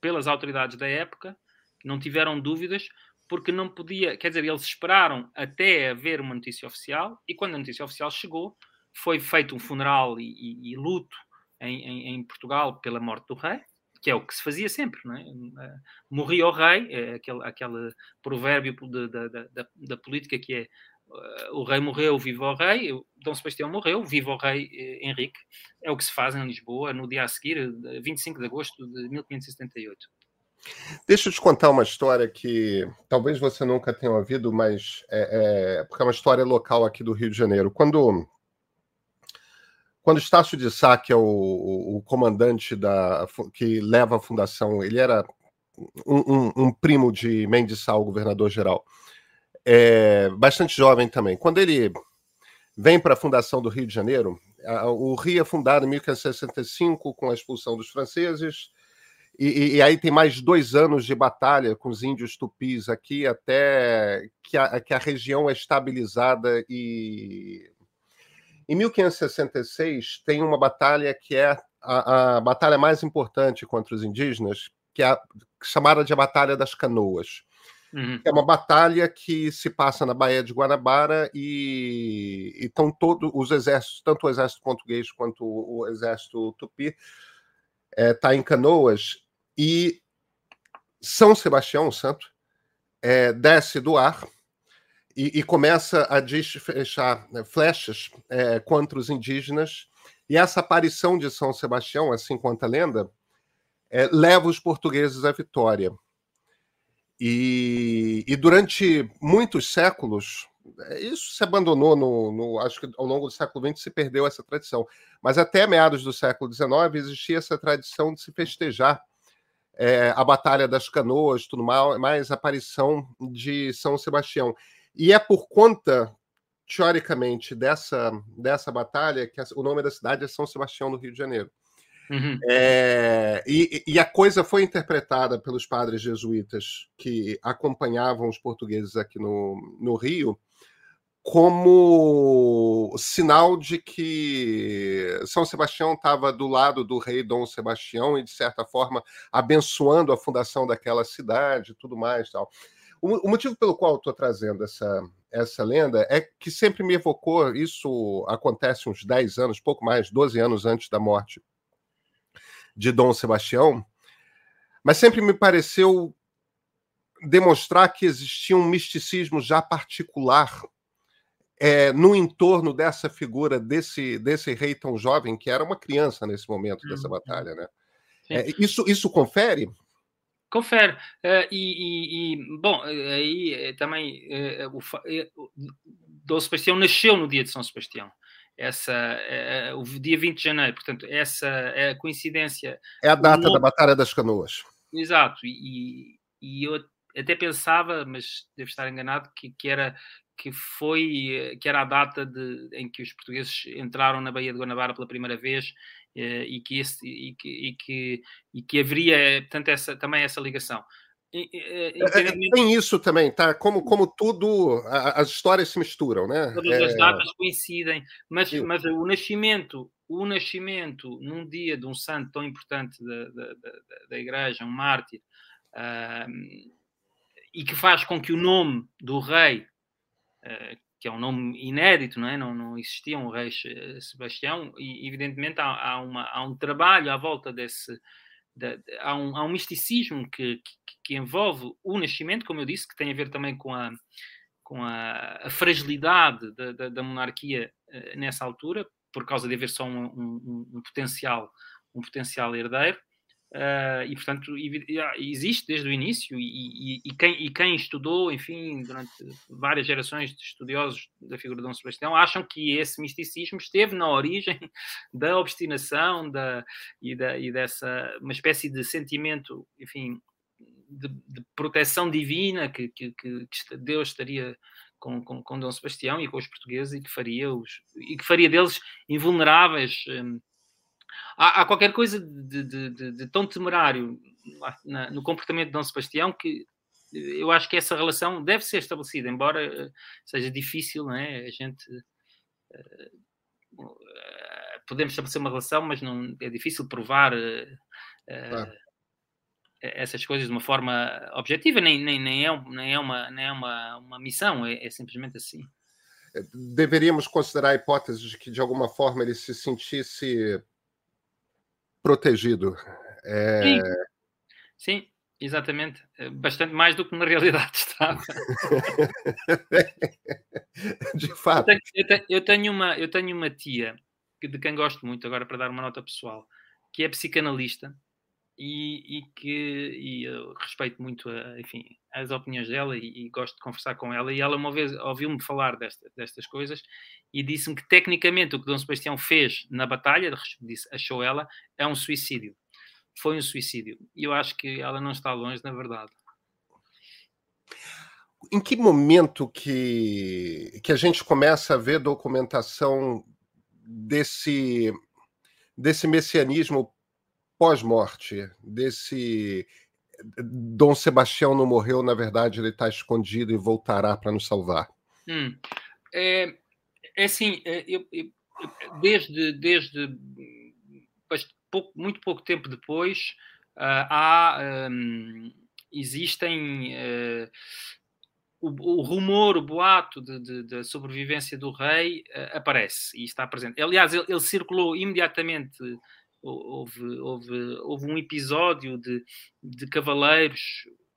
[0.00, 1.36] pelas autoridades da época,
[1.84, 2.88] não tiveram dúvidas,
[3.30, 7.58] porque não podia, quer dizer, eles esperaram até haver uma notícia oficial e quando a
[7.58, 8.56] notícia oficial chegou,
[8.92, 11.16] foi feito um funeral e, e, e luto
[11.60, 13.60] em, em, em, Portugal pela morte do rei,
[14.02, 15.20] que é o que se fazia sempre, não é?
[15.20, 15.76] Eh,
[16.10, 20.68] morria o rei, é aquele, aquele provérbio de, de, de, da, política que é
[21.06, 24.68] uh, o rei morreu, viva o rei, Dom Sebastião morreu, viva o rei
[25.02, 25.38] Henrique.
[25.84, 29.08] É o que se faz em Lisboa no dia a seguir, 25 de agosto de
[29.08, 30.08] 1578.
[31.06, 35.84] Deixa eu te contar uma história que talvez você nunca tenha ouvido, mas é, é,
[35.84, 37.70] porque é uma história local aqui do Rio de Janeiro.
[37.70, 38.26] Quando
[40.02, 44.82] quando Estácio de Sá, que é o, o, o, comandante da que leva a fundação,
[44.82, 45.24] ele era
[46.06, 48.84] um, um, um primo de Mendes Sá, o governador-geral,
[49.64, 51.36] é, bastante jovem também.
[51.36, 51.92] Quando ele
[52.76, 57.14] vem para a fundação do Rio de Janeiro, a, o Rio é fundado em 1565
[57.14, 58.70] com a expulsão dos franceses,
[59.42, 64.28] e, e, aí tem mais dois anos de batalha com os índios tupis aqui, até
[64.42, 66.62] que a, que a região é estabilizada.
[66.68, 67.72] E
[68.68, 74.70] em 1566 tem uma batalha que é a, a batalha mais importante contra os indígenas,
[74.92, 75.18] que é a,
[75.64, 77.42] chamada de a Batalha das Canoas.
[77.94, 78.20] Uhum.
[78.22, 84.02] É uma batalha que se passa na Baía de Guanabara e estão todos os exércitos,
[84.04, 86.94] tanto o exército português quanto o, o exército tupi,
[87.96, 89.24] está é, em Canoas
[89.56, 90.00] e
[91.00, 92.26] São Sebastião, o santo,
[93.02, 94.26] é, desce do ar
[95.16, 99.88] e, e, começa a desfechar né, flechas é, contra os indígenas.
[100.28, 103.10] E essa aparição de São Sebastião, assim quanto a lenda,
[103.90, 105.90] é, leva os portugueses à vitória.
[107.18, 110.48] E, e durante muitos séculos,
[111.00, 114.42] isso se abandonou no, no, acho que ao longo do século XX se perdeu essa
[114.42, 114.86] tradição,
[115.20, 119.02] mas até meados do século XIX existia essa tradição de se festejar
[119.80, 124.54] é, a Batalha das Canoas, tudo mais, a aparição de São Sebastião.
[124.94, 126.14] E é por conta,
[126.68, 131.16] teoricamente, dessa, dessa batalha que o nome da cidade é São Sebastião, no Rio de
[131.16, 131.50] Janeiro.
[132.10, 132.38] Uhum.
[132.50, 139.18] É, e, e, a coisa foi interpretada pelos padres jesuítas que acompanhavam os portugueses aqui
[139.18, 140.38] no, no Rio
[141.22, 148.30] como sinal de que São Sebastião estava do lado do rei Dom Sebastião e, de
[148.30, 152.30] certa forma, abençoando a fundação daquela cidade tudo mais.
[152.30, 152.50] Tal.
[153.02, 157.54] O, o motivo pelo qual estou trazendo essa, essa lenda é que sempre me evocou,
[157.54, 161.42] isso acontece uns 10 anos, pouco mais, 12 anos antes da morte
[162.74, 163.84] de Dom Sebastião,
[164.82, 166.14] mas sempre me pareceu
[167.28, 170.62] demonstrar que existia um misticismo já particular
[171.60, 176.48] é, no entorno dessa figura, desse, desse rei tão jovem, que era uma criança nesse
[176.48, 177.12] momento dessa uhum.
[177.12, 177.68] batalha, né?
[178.30, 179.68] É, isso, isso confere?
[180.50, 180.92] Confere.
[180.92, 184.26] Uh, e, e, bom, aí também
[184.66, 184.78] uh,
[185.36, 185.50] o,
[186.24, 188.10] Dom Sebastião nasceu no dia de São Sebastião.
[188.56, 189.18] Essa,
[189.74, 192.78] o dia 20 de janeiro, portanto, essa é a coincidência.
[193.02, 193.54] É a data nome...
[193.54, 194.62] da Batalha das Canoas.
[194.92, 196.84] Exato, e, e eu
[197.16, 199.96] até pensava, mas devo estar enganado, que, que era
[200.40, 204.58] que foi que era a data de, em que os portugueses entraram na Baía de
[204.58, 205.74] Guanabara pela primeira vez
[206.16, 208.22] eh, e, que esse, e, que, e, que,
[208.54, 210.82] e que haveria portanto, essa, também essa ligação.
[211.32, 213.54] É, é, tem isso também, tá?
[213.54, 216.52] Como, como tudo, as histórias se misturam, né?
[216.54, 216.84] Todas é...
[216.86, 222.42] as datas coincidem, mas, mas o nascimento, o nascimento num dia de um santo tão
[222.42, 223.72] importante da, da, da,
[224.08, 225.20] da Igreja, um mártir,
[225.76, 226.70] uh,
[227.54, 229.69] e que faz com que o nome do rei eh,
[231.00, 232.36] que é um nome inédito, não é?
[232.36, 233.50] Não, não existia um rei
[234.00, 237.98] Sebastião, e evidentemente há, há, uma, há um trabalho à volta desse.
[238.54, 242.86] De, há, um, há um misticismo que, que, que, envolve o nascimento, como eu disse,
[242.86, 243.90] que tem a ver também com a,
[244.62, 249.70] com a, a fragilidade da, da, da monarquia uh, nessa altura, por causa de haver
[249.70, 251.50] só um, um, um potencial,
[251.94, 252.98] um potencial herdeiro.
[253.52, 254.54] Uh, e, portanto,
[255.18, 259.10] existe desde o início, e, e, e, quem, e, quem, estudou, enfim, durante
[259.48, 264.08] várias gerações de estudiosos da figura de Dom Sebastião, acham que esse misticismo esteve na
[264.08, 264.56] origem
[265.12, 266.64] da obstinação da,
[267.02, 270.20] e, da, e dessa, uma espécie de sentimento, enfim,
[270.88, 274.56] de, de proteção divina que, que, que, Deus estaria
[275.00, 278.24] com, com, com, Dom Sebastião e com os portugueses e que faria, os, e que
[278.24, 280.04] faria deles invulneráveis.
[280.08, 280.40] Um,
[281.36, 284.20] há, há qualquer coisa de, de, de, de tão temerário
[284.84, 286.66] na, no comportamento de Dom Sebastião que
[287.12, 289.90] eu acho que essa relação deve ser estabelecida, embora eh,
[290.24, 291.46] seja difícil, não é?
[291.46, 291.84] A gente
[293.76, 294.00] uh,
[294.86, 297.78] podemos estabelecer uma relação, mas não é difícil provar uh,
[298.26, 298.72] claro.
[299.80, 303.52] essas coisas de uma forma objetiva, nem, nem, nem, é, nem é, uma, nem é
[303.52, 305.66] uma, uma missão, é, é simplesmente assim.
[306.76, 310.62] Deveríamos considerar a hipótese de que, de alguma forma, ele se sentisse
[312.02, 312.76] protegido.
[313.24, 313.62] É...
[313.62, 313.80] Sim.
[314.76, 315.06] Sim,
[315.40, 316.02] exatamente.
[316.18, 318.20] É bastante mais do que na realidade estava.
[321.14, 321.70] de fato.
[321.94, 323.96] Eu tenho, eu tenho, uma, eu tenho uma tia
[324.42, 326.46] de quem gosto muito, agora para dar uma nota pessoal,
[326.92, 327.94] que é psicanalista
[328.62, 333.62] e, e que e eu respeito muito enfim, as opiniões dela e, e, gosto de
[333.62, 334.30] conversar com ela.
[334.34, 336.82] E ela uma vez ouviu-me falar desta, destas coisas
[337.32, 341.86] e disse-me que tecnicamente o que Dom Sebastião fez na batalha, disse, achou ela, é
[341.86, 342.54] um suicídio.
[343.18, 343.96] Foi um suicídio.
[344.14, 346.12] E eu acho que ela não está longe, na verdade.
[348.52, 353.24] Em que momento que, que a gente começa a ver documentação
[353.72, 354.92] desse,
[355.76, 356.92] desse messianismo
[357.60, 359.66] pós-morte, desse
[360.42, 364.88] Dom Sebastião não morreu, na verdade ele está escondido e voltará para nos salvar?
[365.28, 365.54] Hum.
[366.14, 366.54] É,
[367.14, 368.30] é assim, é, eu, eu,
[369.02, 370.08] desde, desde
[371.70, 373.36] pouco, muito pouco tempo depois,
[373.76, 375.52] uh, há, um,
[375.92, 377.50] existem uh,
[378.58, 383.82] o, o, rumor, o boato da sobrevivência do rei uh, aparece e está presente.
[383.82, 385.76] Aliás, ele, ele circulou imediatamente
[386.42, 389.24] houve, houve, houve um episódio de,
[389.62, 390.60] de cavaleiros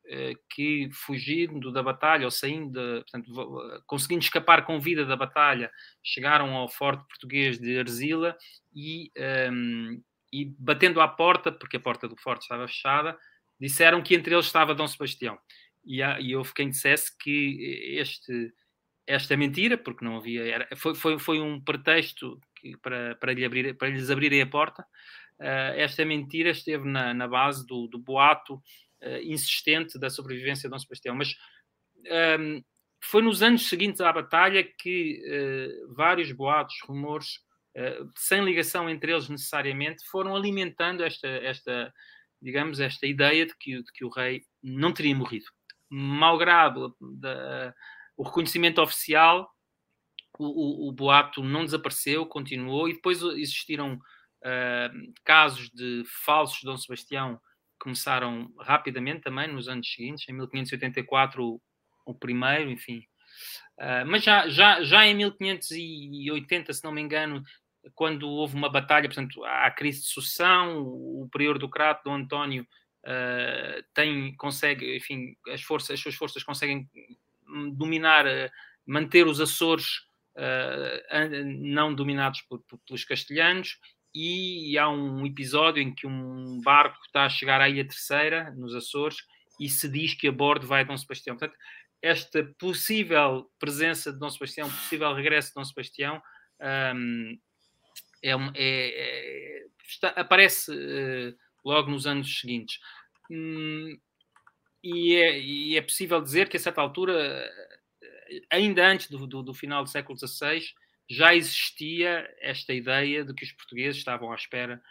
[0.05, 5.71] eh, que fugindo da batalha ou saindo, portanto, conseguindo escapar com vida da batalha,
[6.03, 8.35] chegaram ao forte português de Arzila
[8.75, 13.17] e, um, ehm, e batendo à porta, porque a porta do forte estava fechada,
[13.59, 15.37] disseram que entre eles estava Dom Sebastião.
[15.85, 18.53] E, há, e houve quem dissesse que este,
[19.07, 22.39] esta mentira, porque não havia, era, foi, foi, foi um pretexto
[22.81, 24.83] para, para, lhe abrir, para lhes abrirem a porta.
[25.39, 30.71] Uh, esta mentira esteve na, na base do, do boato uh, insistente da sobrevivência de
[30.71, 31.15] Dom Sebastião.
[31.15, 31.35] Mas
[32.05, 32.63] um, ehm,
[33.01, 37.41] foi nos anos seguintes à batalha que uh, vários boatos, rumores,
[38.15, 41.91] sem ligação entre eles necessariamente, foram alimentando esta, esta
[42.43, 45.45] digamos, esta ideia de que, de que o rei não teria morrido.
[45.89, 47.73] Malgrado da,
[48.17, 49.49] o reconhecimento oficial,
[50.39, 56.77] o, o, o, boato não desapareceu, continuou, e depois existiram uh, casos de falsos Dom
[56.77, 61.61] Sebastião que começaram rapidamente também nos anos seguintes, em 1584 o,
[62.05, 63.05] o primeiro, enfim.
[63.77, 67.43] Uh, mas já, já, já em 1580, se não me engano,
[67.93, 72.03] quando houve uma batalha, portanto, há a crise de sucessão, o, o prior do Crato,
[72.05, 72.65] Dom António,
[73.05, 76.89] uh, tem, consegue, enfim, as, forças, as suas forças conseguem
[77.73, 78.25] dominar,
[78.85, 80.12] manter os Açores uh,
[81.45, 83.77] não dominados por, por, pelos castelhanos,
[84.15, 88.75] e há um episódio em que um barco está a chegar à Ilha Terceira, nos
[88.75, 89.17] Açores,
[89.59, 91.35] e se diz que a bordo vai Dom Sebastião.
[91.35, 91.57] Portanto,
[92.01, 96.21] esta possível presença de Dom Sebastião, possível regresso de Dom Sebastião,
[96.95, 97.39] um,
[98.21, 102.79] é, é, é, está, aparece uh, logo nos anos seguintes.
[103.31, 103.97] Hum,
[104.83, 107.49] e, é, e, é, possível dizer que a certa altura
[108.49, 110.61] ainda antes do, do, do, final do século XVI,
[111.09, 114.81] já existia esta ideia de que os portugueses estavam à espera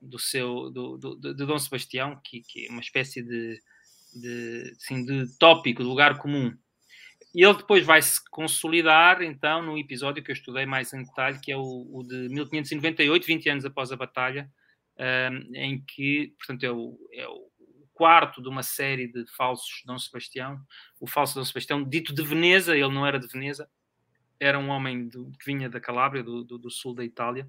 [0.00, 3.60] do seu do, do, de Dom Sebastião, que, que, é uma espécie de,
[4.14, 6.56] de, assim, de tópico, de lugar comum.
[7.34, 11.40] E ele depois vai se consolidar, então, no episódio que eu estudei mais em detalhe,
[11.40, 14.50] que é o, o de 1598, 20 anos após a batalha,
[14.98, 17.50] um, em que, portanto, é o, é o
[17.96, 20.60] quarto de uma série de falsos Dom Sebastião.
[21.00, 23.68] O falso Dom Sebastião, dito de Veneza, ele não era de Veneza,
[24.38, 27.48] era um homem do, que vinha da Calábria, do, do, do, sul da Itália,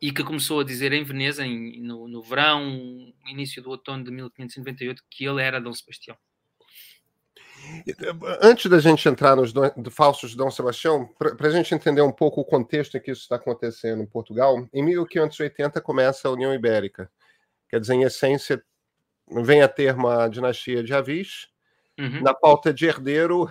[0.00, 4.10] e que começou a dizer em Veneza, em, no, no verão, início do outono de
[4.10, 6.16] 1598, que ele era Dom Sebastião.
[8.40, 12.10] Antes da gente entrar nos do, falsos de Dom Sebastião, para a gente entender um
[12.10, 16.52] pouco o contexto em que isso está acontecendo em Portugal, em 1580 começa a União
[16.54, 17.10] Ibérica
[17.72, 18.62] quer dizer, em essência,
[19.42, 21.48] vem a ter uma dinastia de Avis.
[21.98, 22.22] Uhum.
[22.22, 23.48] Na pauta de herdeiro,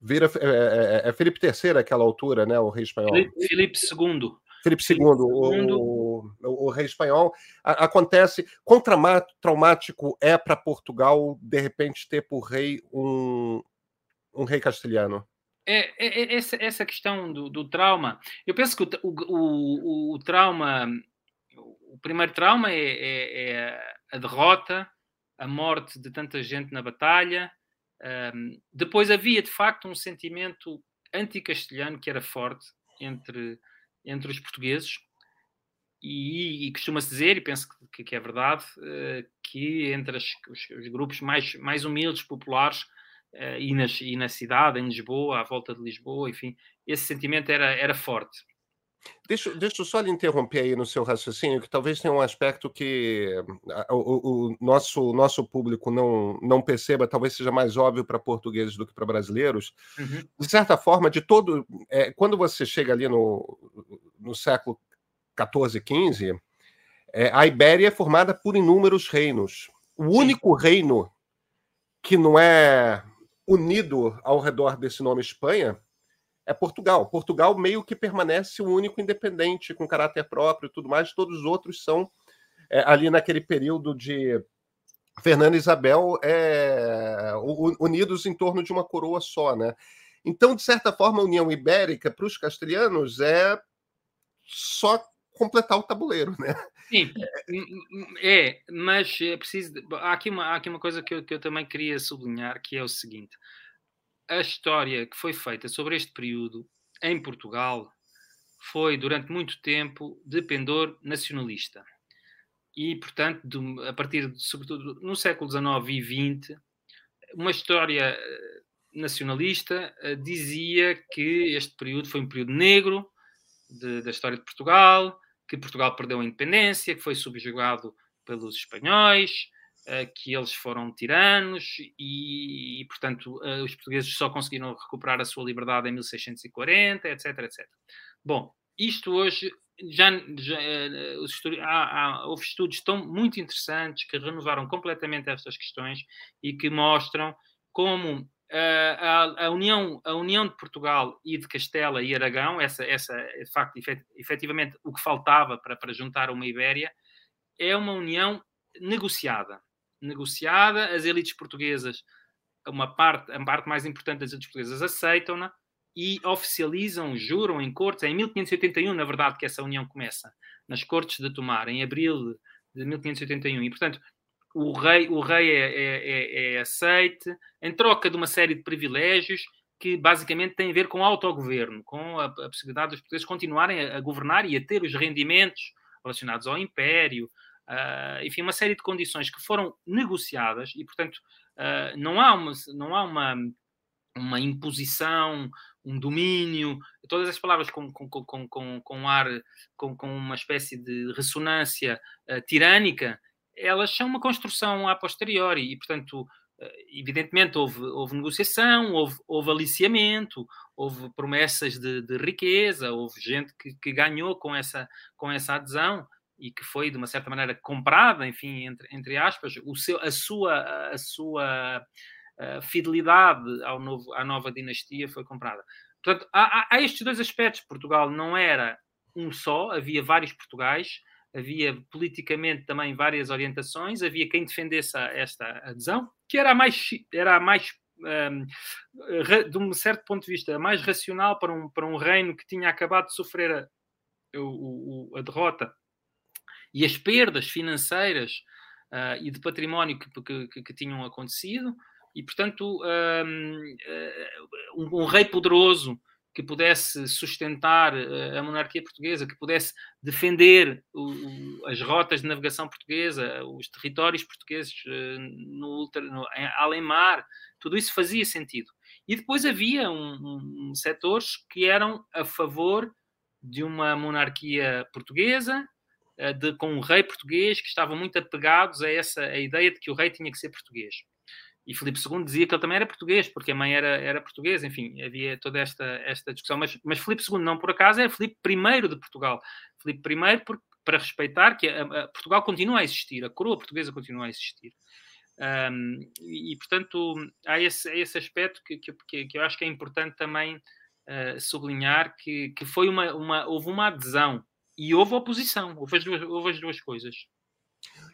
[0.00, 2.58] vira é, é, é, Felipe III àquela altura, né?
[2.58, 3.12] O rei espanhol.
[3.12, 4.32] Felipe, II.
[4.62, 7.32] Felipe II, o, o, o, rei espanhol.
[7.62, 8.44] A, acontece.
[8.64, 8.82] Quão
[9.40, 13.62] traumático é para Portugal, de repente, ter por rei um,
[14.34, 15.26] um rei castelhano?
[15.66, 18.18] É, é, é essa, essa questão do, do, trauma.
[18.46, 20.88] Eu penso que o, o, o, trauma,
[21.56, 24.88] o primeiro trauma é, é, é, a derrota,
[25.42, 27.50] a morte de tanta gente na batalha.
[28.34, 30.80] Um, depois havia de facto um sentimento
[31.12, 32.64] anti-castelhano que era forte
[33.00, 33.58] entre
[34.04, 34.98] entre os portugueses
[36.02, 40.70] e, e costuma-se dizer, e penso que, que é verdade, uh, que entre as, os,
[40.70, 42.82] os, grupos mais, mais humildes, populares,
[43.34, 47.50] uh, e, nas, e na cidade, em Lisboa, à volta de Lisboa, enfim, esse sentimento
[47.50, 48.44] era, era forte.
[49.26, 52.68] Deixa, deixa eu só lhe interromper aí no seu raciocínio, que talvez tenha um aspecto
[52.68, 53.34] que
[53.88, 58.86] o, o, nosso, nosso público não, não perceba, talvez seja mais óbvio para portugueses do
[58.86, 59.74] que para brasileiros.
[59.98, 60.22] Uhum.
[60.38, 61.66] De certa forma, de todo.
[61.88, 63.58] É, quando você chega ali no,
[64.18, 64.78] no século
[65.38, 66.40] XIV, XV,
[67.12, 69.70] é, a Ibéria é formada por inúmeros reinos.
[69.96, 70.18] O Sim.
[70.18, 71.10] único reino
[72.02, 73.04] que não é
[73.46, 75.78] unido ao redor desse nome Espanha
[76.46, 77.06] é Portugal.
[77.06, 81.44] Portugal meio que permanece o único independente, com caráter próprio e tudo mais, todos os
[81.44, 82.10] outros são
[82.70, 84.42] é, ali naquele período de
[85.22, 87.32] Fernando e Isabel é,
[87.78, 89.74] unidos em torno de uma coroa só, né?
[90.24, 93.60] Então, de certa forma, a União Ibérica para os castelhanos é
[94.44, 96.54] só completar o tabuleiro, né?
[96.88, 97.12] Sim,
[98.22, 99.72] é, mas é preciso.
[99.92, 102.76] Há aqui uma, há aqui uma coisa que eu, que eu também queria sublinhar, que
[102.76, 103.36] é o seguinte:
[104.28, 106.68] a história que foi feita sobre este período
[107.02, 107.92] em Portugal
[108.70, 111.84] foi, durante muito tempo, de pendor nacionalista.
[112.76, 116.60] E, portanto, de, a partir, de, sobretudo, no século XIX e XX,
[117.34, 118.62] uma história eh,
[118.94, 123.10] nacionalista uh, dizia que este período foi um período negro
[123.68, 125.18] de, da história de Portugal,
[125.48, 127.94] que Portugal perdeu a independência, que foi subjugado
[128.24, 129.48] pelos espanhóis,
[130.14, 135.88] que eles foram tiranos e, e portanto, os portugueses só conseguiram recuperar a sua liberdade
[135.88, 137.68] em 1640, etc, etc.
[138.24, 139.50] Bom, isto hoje
[139.90, 140.58] já, já
[141.20, 146.00] os há, há, houve estudos tão muito interessantes que renovaram completamente estas questões
[146.42, 147.34] e que mostram
[147.72, 153.14] como a, a, união, a união de Portugal e de Castela e Aragão, essa, essa
[153.16, 153.80] de facto,
[154.16, 156.92] efetivamente, o que faltava para, para juntar uma Ibéria,
[157.58, 158.42] é uma união
[158.80, 159.60] negociada
[160.02, 162.04] negociada, as elites portuguesas,
[162.66, 165.52] uma parte, a parte mais importante das elites portuguesas aceitam-na
[165.94, 170.32] e oficializam, juram em cortes, é em 1581, na verdade, que essa união começa,
[170.66, 172.38] nas cortes de Tomar, em abril
[172.74, 174.00] de 1581, e portanto
[174.54, 178.62] o rei, o rei é, é, é, é aceite em troca de uma série de
[178.62, 179.42] privilégios
[179.78, 183.96] que basicamente têm a ver com autogoverno, com a, a possibilidade dos portugueses continuarem a,
[183.96, 185.72] a, governar e a ter os rendimentos
[186.04, 187.28] relacionados ao império,
[187.68, 191.16] uh, enfim, uma série de condições que foram negociadas e, portanto,
[191.58, 193.36] uh, não há, uma, não há uma,
[194.16, 195.50] uma imposição,
[195.84, 199.26] um domínio, todas as palavras com, com, com, com, com ar,
[199.76, 202.00] com, com uma espécie de ressonância
[202.30, 203.18] uh, tirânica,
[203.56, 206.26] elas são uma construção a posteriori e, portanto,
[206.88, 210.46] evidentemente houve, houve negociação, houve, houve aliciamento,
[210.76, 216.06] houve promessas de, de riqueza, houve gente que, que, ganhou com essa, com essa adesão,
[216.42, 220.10] e que foi de uma certa maneira comprada, enfim, entre, entre aspas, o seu, a
[220.10, 221.86] sua, a sua
[222.40, 225.62] uh, fidelidade ao novo, à nova dinastia foi comprada.
[226.02, 227.60] Portanto, há, há, estes dois aspectos.
[227.60, 228.76] Portugal não era
[229.14, 231.00] um só, havia vários Portugais,
[231.32, 237.36] havia politicamente também várias orientações, havia quem defendesse esta adesão, que era a mais, era
[237.36, 238.46] a mais um,
[239.48, 242.68] de um certo ponto de vista, mais racional para um, para um reino que tinha
[242.68, 243.58] acabado de sofrer a,
[244.34, 245.72] a, a derrota
[246.72, 248.42] e as perdas financeiras
[248.92, 251.74] uh, e de património que, que, que, tinham acontecido,
[252.14, 253.76] e portanto, um,
[254.76, 255.98] um, um rei poderoso
[256.34, 263.44] que pudesse sustentar a monarquia portuguesa, que pudesse defender o, as rotas de navegação portuguesa,
[263.44, 264.74] os territórios portugueses
[265.28, 267.26] no, no além-mar,
[267.60, 268.72] tudo isso fazia sentido.
[269.06, 272.90] E depois havia um, um, setores que eram a favor
[273.42, 275.66] de uma monarquia portuguesa
[276.34, 279.90] de, com um rei português que estavam muito apegados a essa a ideia de que
[279.90, 280.94] o rei tinha que ser português.
[281.66, 284.66] E Filipe II dizia que ele também era português, porque a mãe era, era portuguesa,
[284.66, 286.56] enfim, havia toda esta, esta discussão.
[286.56, 289.40] Mas, mas Filipe II, não por acaso, é Filipe I de Portugal.
[289.80, 293.92] Filipe I, porque para respeitar que a, a Portugal continua a existir, a coroa portuguesa
[293.92, 294.72] continua a existir.
[295.38, 297.14] Um, e, portanto,
[297.46, 302.14] há esse, esse aspecto que, que, que, eu acho que é importante também uh, sublinhar
[302.16, 304.44] que, que foi uma, uma, houve uma adesão
[304.82, 307.14] e houve oposição, houve as duas, houve as duas coisas.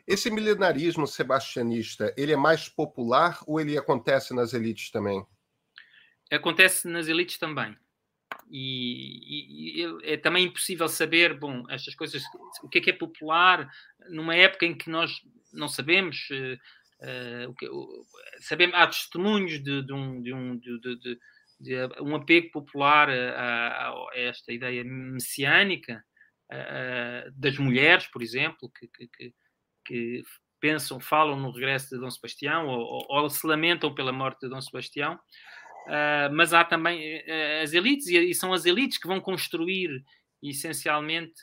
[0.06, 5.24] Esse milenarismo sebastianista, ele é mais popular ou ele acontece nas elites também?
[6.30, 7.74] Acontece nas elites também.
[8.50, 12.22] E, e, e, é também impossível saber, bom, estas coisas,
[12.62, 13.66] o que é que é popular
[14.10, 17.66] numa época em que nós não sabemos, uh, uh, que,
[18.40, 21.18] sabemos há testemunhos de, de um, de, um, de,
[22.02, 26.04] um apego popular a, a, esta ideia messiânica
[26.52, 29.34] uh, das mulheres, por exemplo, que, que,
[29.84, 30.22] que,
[30.60, 34.60] pensam, falam no regresso de Dom Sebastião ou, ou, se lamentam pela morte de Dom
[34.60, 35.14] Sebastião.
[35.86, 40.04] Uh, mas há também uh, as elites, e, são as elites que vão construir
[40.42, 41.40] essencialmente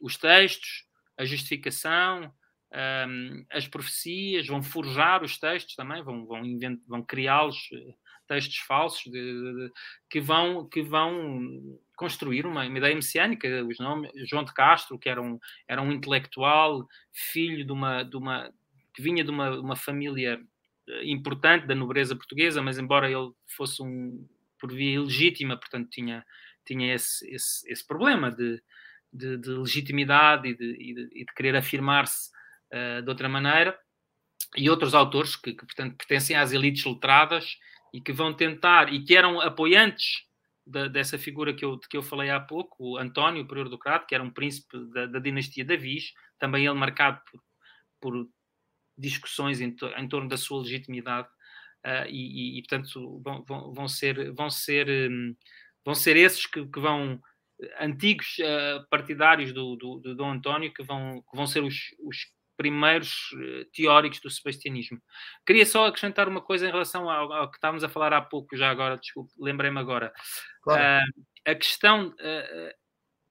[0.00, 0.84] os textos,
[1.16, 2.32] a justificação,
[2.74, 6.42] um, as profecias, vão forjar os textos também, vão, vão,
[6.88, 7.94] vão criá-los, eh,
[8.26, 9.72] textos falsos, de, de, de,
[10.10, 13.48] que, vão, que vão construir uma, uma, ideia messiânica.
[13.64, 15.38] Os nomes, João de Castro, que era um,
[15.68, 18.52] era um intelectual, filho de uma, de uma
[18.94, 20.40] que vinha de uma, uma família
[20.88, 24.26] eh, importante da nobreza portuguesa, mas embora ele fosse um
[24.58, 26.24] por via ilegítima, portanto tinha,
[26.64, 28.62] tinha esse, esse, esse problema de,
[29.12, 32.30] de, de, legitimidade e de, e de, e de querer afirmar-se
[32.72, 33.78] uh, de outra maneira,
[34.56, 37.58] e outros autores que, que, portanto, pertencem às elites letradas
[37.92, 40.24] e que vão tentar, e que eram apoiantes
[40.66, 43.78] da, dessa figura que eu, que eu falei há pouco, o António, o prior do
[43.78, 47.42] Crato, que era um príncipe da, da dinastia Davis, também ele marcado por,
[48.00, 48.28] por
[48.96, 51.28] discussões em, to em, torno da sua legitimidade
[51.84, 55.34] uh, e, e, portanto vão, vão, vão, ser vão ser um,
[55.84, 57.20] vão ser esses que, que vão
[57.80, 62.26] antigos uh, partidários do, do, do, Dom António que vão que vão ser os, os
[62.56, 65.00] primeiros uh, teóricos do sebastianismo.
[65.46, 68.56] Queria só acrescentar uma coisa em relação ao, ao que estávamos a falar há pouco
[68.56, 70.12] já agora, desculpe, lembrei-me agora.
[70.62, 71.04] Claro.
[71.46, 72.14] a questão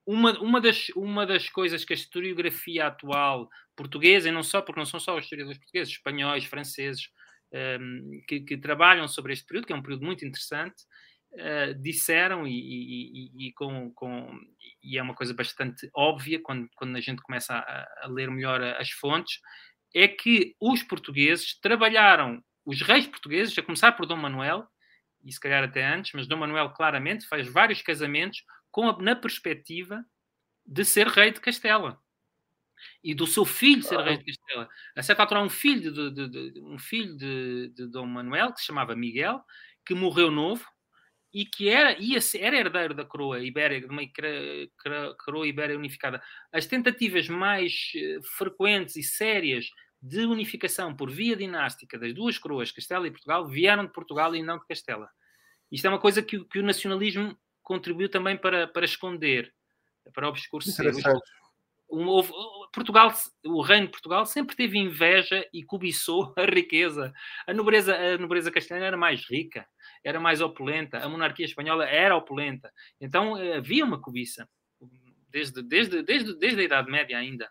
[0.06, 4.78] uma, uma, das, uma das coisas que a historiografia atual portuguesa, e não só, porque
[4.78, 7.08] não são só os historiadores portugueses, espanhóis, franceses,
[7.52, 10.84] um, ehm, que, que, trabalham sobre este período, que é um período muito interessante,
[11.34, 14.38] uh, disseram, e, e, e, com, com,
[14.82, 18.62] e é uma coisa bastante óbvia quando, quando a gente começa a, a ler melhor
[18.62, 19.40] as fontes,
[19.94, 24.66] é que os portugueses trabalharam, os reis portugueses, a começar por Dom Manuel,
[25.24, 29.16] e se calhar até antes, mas Dom Manuel claramente faz vários casamentos com a, na
[29.16, 30.04] perspectiva
[30.66, 31.98] de ser rei de Castela
[33.02, 34.68] e do seu filho ser rei de Castela.
[34.96, 38.60] A certa altura, um filho de, de, de, um filho de, de Dom Manuel que
[38.60, 39.42] se chamava Miguel,
[39.86, 40.64] que morreu novo
[41.34, 46.22] e que era, ia ser, era herdeiro da coroa ibérica, de uma coroa ibérica unificada.
[46.52, 49.66] As tentativas mais eh, frequentes e sérias
[50.00, 54.44] de unificação por via dinástica das duas coroas, Castela e Portugal, vieram de Portugal e
[54.44, 55.10] não de Castela.
[55.72, 59.52] Isto é uma coisa que, que o nacionalismo contribuiu também para, para esconder,
[60.14, 60.92] para obscurecer.
[61.88, 62.30] Houve,
[62.74, 63.12] Portugal,
[63.46, 67.12] o reino de Portugal sempre teve inveja e cobiçou a riqueza.
[67.46, 69.66] A nobreza, a nobreza castelhana era mais rica,
[70.02, 72.70] era mais opulenta, a monarquia espanhola era opulenta.
[73.00, 74.48] Então eh, havia uma cobiça,
[75.30, 77.48] desde, desde, desde, desde a Idade Média ainda.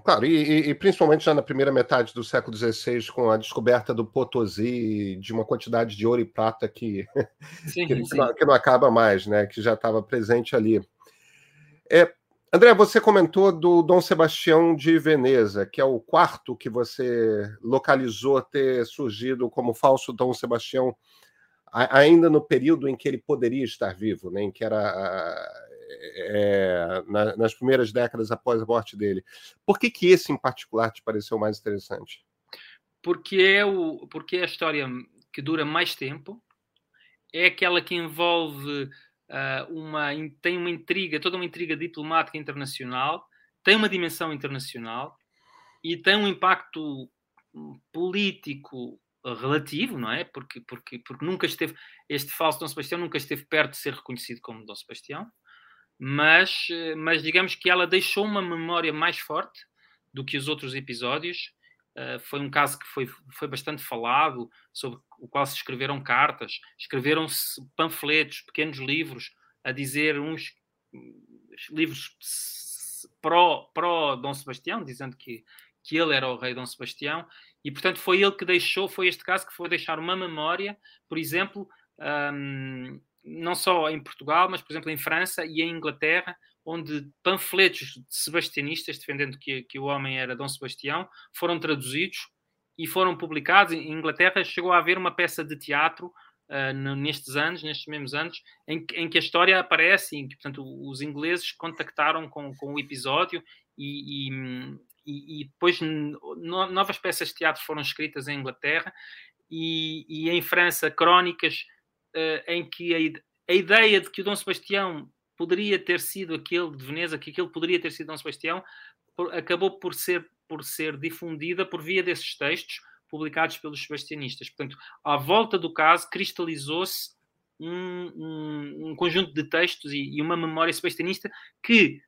[0.00, 4.06] Claro, e, e, principalmente já na primeira metade do século XVI, com a descoberta do
[4.06, 7.04] Potosí, de uma quantidade de ouro e prata que,
[7.68, 8.04] sim, que, sim.
[8.04, 9.46] que, não, que não, acaba mais, né?
[9.46, 10.80] que já estava presente ali.
[11.90, 12.10] É,
[12.54, 18.42] André, você comentou do Dom Sebastião de Veneza, que é o quarto que você localizou
[18.42, 20.94] ter surgido como falso Dom Sebastião,
[21.72, 24.42] ainda no período em que ele poderia estar vivo, né?
[24.42, 25.50] em que era
[26.14, 29.24] é, na, nas primeiras décadas após a morte dele.
[29.64, 32.22] Por que, que esse em particular te pareceu mais interessante?
[33.02, 34.86] Porque é, o, porque é a história
[35.32, 36.38] que dura mais tempo,
[37.32, 38.90] é aquela que envolve
[39.70, 40.08] uma,
[40.40, 43.26] tem uma intriga, toda uma intriga diplomática internacional,
[43.64, 45.16] tem uma dimensão internacional
[45.82, 47.10] e tem um impacto
[47.92, 50.24] político relativo, não é?
[50.24, 51.74] Porque, porque, porque nunca esteve,
[52.08, 55.30] este falso Dom Sebastião nunca esteve perto de ser reconhecido como Dom Sebastião
[56.04, 56.66] mas,
[56.96, 59.60] mas digamos que ela deixou uma memória mais forte
[60.12, 61.52] do que os outros episódios.
[61.96, 66.60] Uh, foi um caso que foi, foi bastante falado, sobre o qual se escreveram cartas,
[66.78, 70.54] escreveram-se panfletos, pequenos livros, a dizer uns
[71.70, 72.16] livros
[73.20, 75.44] pró, pró Dom Sebastião, dizendo que,
[75.82, 77.26] que ele era o rei Dom Sebastião,
[77.64, 80.76] e portanto foi ele que deixou, foi este caso que foi deixar uma memória,
[81.08, 81.68] por exemplo,
[82.32, 88.00] um, não só em Portugal, mas, por exemplo, em França e em Inglaterra, onde panfletos
[88.08, 92.18] sebastianistas defendendo que, que o homem era Dom Sebastião foram traduzidos
[92.78, 93.72] e foram publicados.
[93.74, 96.12] Em Inglaterra chegou a haver uma peça de teatro
[96.48, 100.62] uh, nestes anos, nestes mesmos anos, em, em, que a história aparece, em que, portanto,
[100.88, 103.42] os ingleses contactaram com, com o episódio
[103.76, 106.36] e, e, e, depois no,
[106.70, 108.92] novas peças de teatro foram escritas em Inglaterra
[109.50, 111.64] e, e em França crónicas
[112.14, 115.10] uh, em que a, a, ideia de que o Dom Sebastião
[115.42, 118.62] poderia ter sido aquele de Veneza, que aquele poderia ter sido Dom Sebastião,
[119.16, 124.48] por, acabou por ser, por ser difundida por via desses textos publicados pelos sebastianistas.
[124.48, 127.10] Portanto, à volta do caso, cristalizou-se
[127.58, 131.28] um, um, um, conjunto de textos e, e, uma memória sebastianista
[131.60, 132.00] que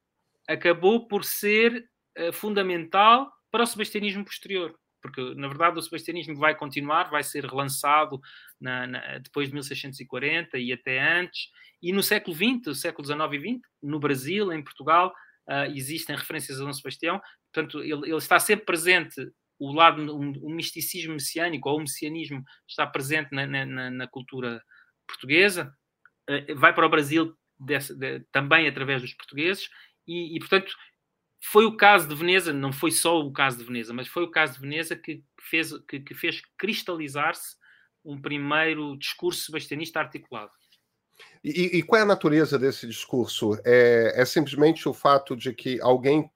[0.47, 4.79] acabou por ser uh, fundamental para o sebastianismo posterior.
[5.05, 8.19] Porque, na verdade, o sebastianismo vai continuar, vai ser relançado
[8.59, 11.51] na, na, depois de 1640 e até antes.
[11.83, 15.13] E no século XX, século XIX e XX, no Brasil, em Portugal,
[15.47, 17.21] uh, existem referências a Dom Sebastião.
[17.53, 22.87] Portanto, ele, ele está sempre presente o lado, o, misticismo messiânico ou o messianismo está
[22.87, 24.65] presente na, na, na cultura
[25.07, 25.71] portuguesa,
[26.31, 29.69] uh, vai para o Brasil desse, de, também através dos portugueses,
[30.09, 30.75] e, e, portanto
[31.47, 34.31] foi o caso de Veneza, não foi só o caso de Veneza, mas foi o
[34.31, 37.57] caso de Veneza que fez, que, que fez cristalizar-se
[38.03, 40.51] um primeiro discurso sebastianista articulado.
[41.45, 43.59] E, e, qual é a natureza desse discurso?
[43.65, 46.31] É, é simplesmente o fato de que alguém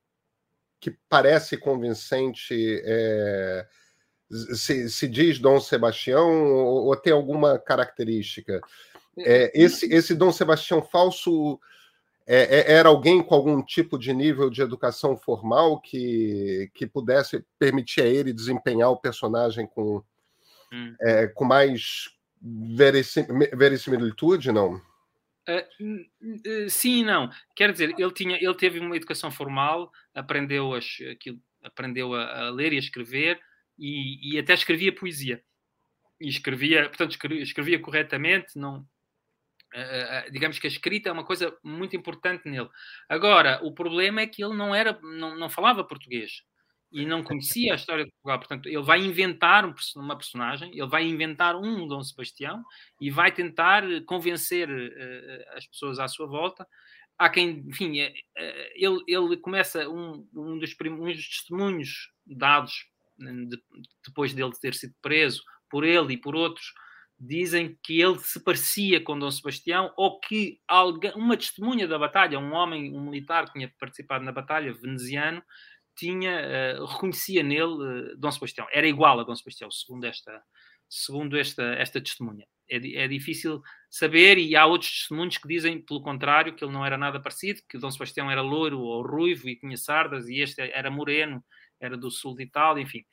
[0.79, 2.55] que parece convincente
[2.85, 3.67] é,
[4.55, 8.61] se, se, diz Dom Sebastião ou, ou tem alguma característica?
[9.19, 11.59] É, esse, esse Dom Sebastião falso
[12.31, 17.43] é, é, era alguém com algum tipo de nível de educação formal que, que pudesse
[17.59, 20.05] permitir a ele desempenhar o personagem com,
[20.71, 20.95] hum.
[21.01, 22.11] é, com mais
[23.57, 24.75] verosimilitude, não?
[25.49, 27.31] Uh, sim e não.
[27.57, 32.51] Quer dizer, ele, tinha, ele teve uma educação formal, aprendeu, as, aquilo, aprendeu a, a
[32.51, 33.41] ler e a escrever
[33.79, 35.43] e, e, até escrevia poesia.
[36.21, 38.87] E escrevia, portanto, escrevia, escrevia corretamente, não,
[39.75, 42.69] Uh, digamos que a escrita é uma coisa muito importante nele.
[43.09, 46.43] Agora, o problema é que ele não era, não, não falava português
[46.91, 48.39] e não conhecia a história de Portugal.
[48.39, 49.65] Portanto, ele vai inventar
[49.97, 52.65] uma personagem, ele vai inventar um Dom Sebastião
[53.01, 56.67] e vai tentar convencer uh, as pessoas à sua volta.
[57.19, 58.13] Há quem, enfim, uh,
[58.75, 62.87] ele, ele começa um, um, dos um dos testemunhos dados
[63.19, 63.63] de,
[64.07, 66.73] depois dele ter sido preso por ele e por outros
[67.19, 72.39] dizem que ele se parecia com Dom Sebastião ou que alguém, uma testemunha da batalha,
[72.39, 75.43] um homem, um militar que tinha participado na batalha, veneziano,
[75.97, 78.69] tinha, uh, reconhecia nele uh, Dom Sebastião.
[78.73, 80.43] Era igual a Dom Sebastião, segundo esta,
[80.89, 82.47] segundo esta, esta testemunha.
[82.71, 83.61] É, é difícil
[83.91, 87.63] saber e há outros testemunhos que dizem, pelo contrário, que ele não era nada parecido,
[87.69, 91.45] que Dom Sebastião era loiro ou ruivo e tinha sardas e este era moreno,
[91.81, 93.05] era do sul de Itália, enfim.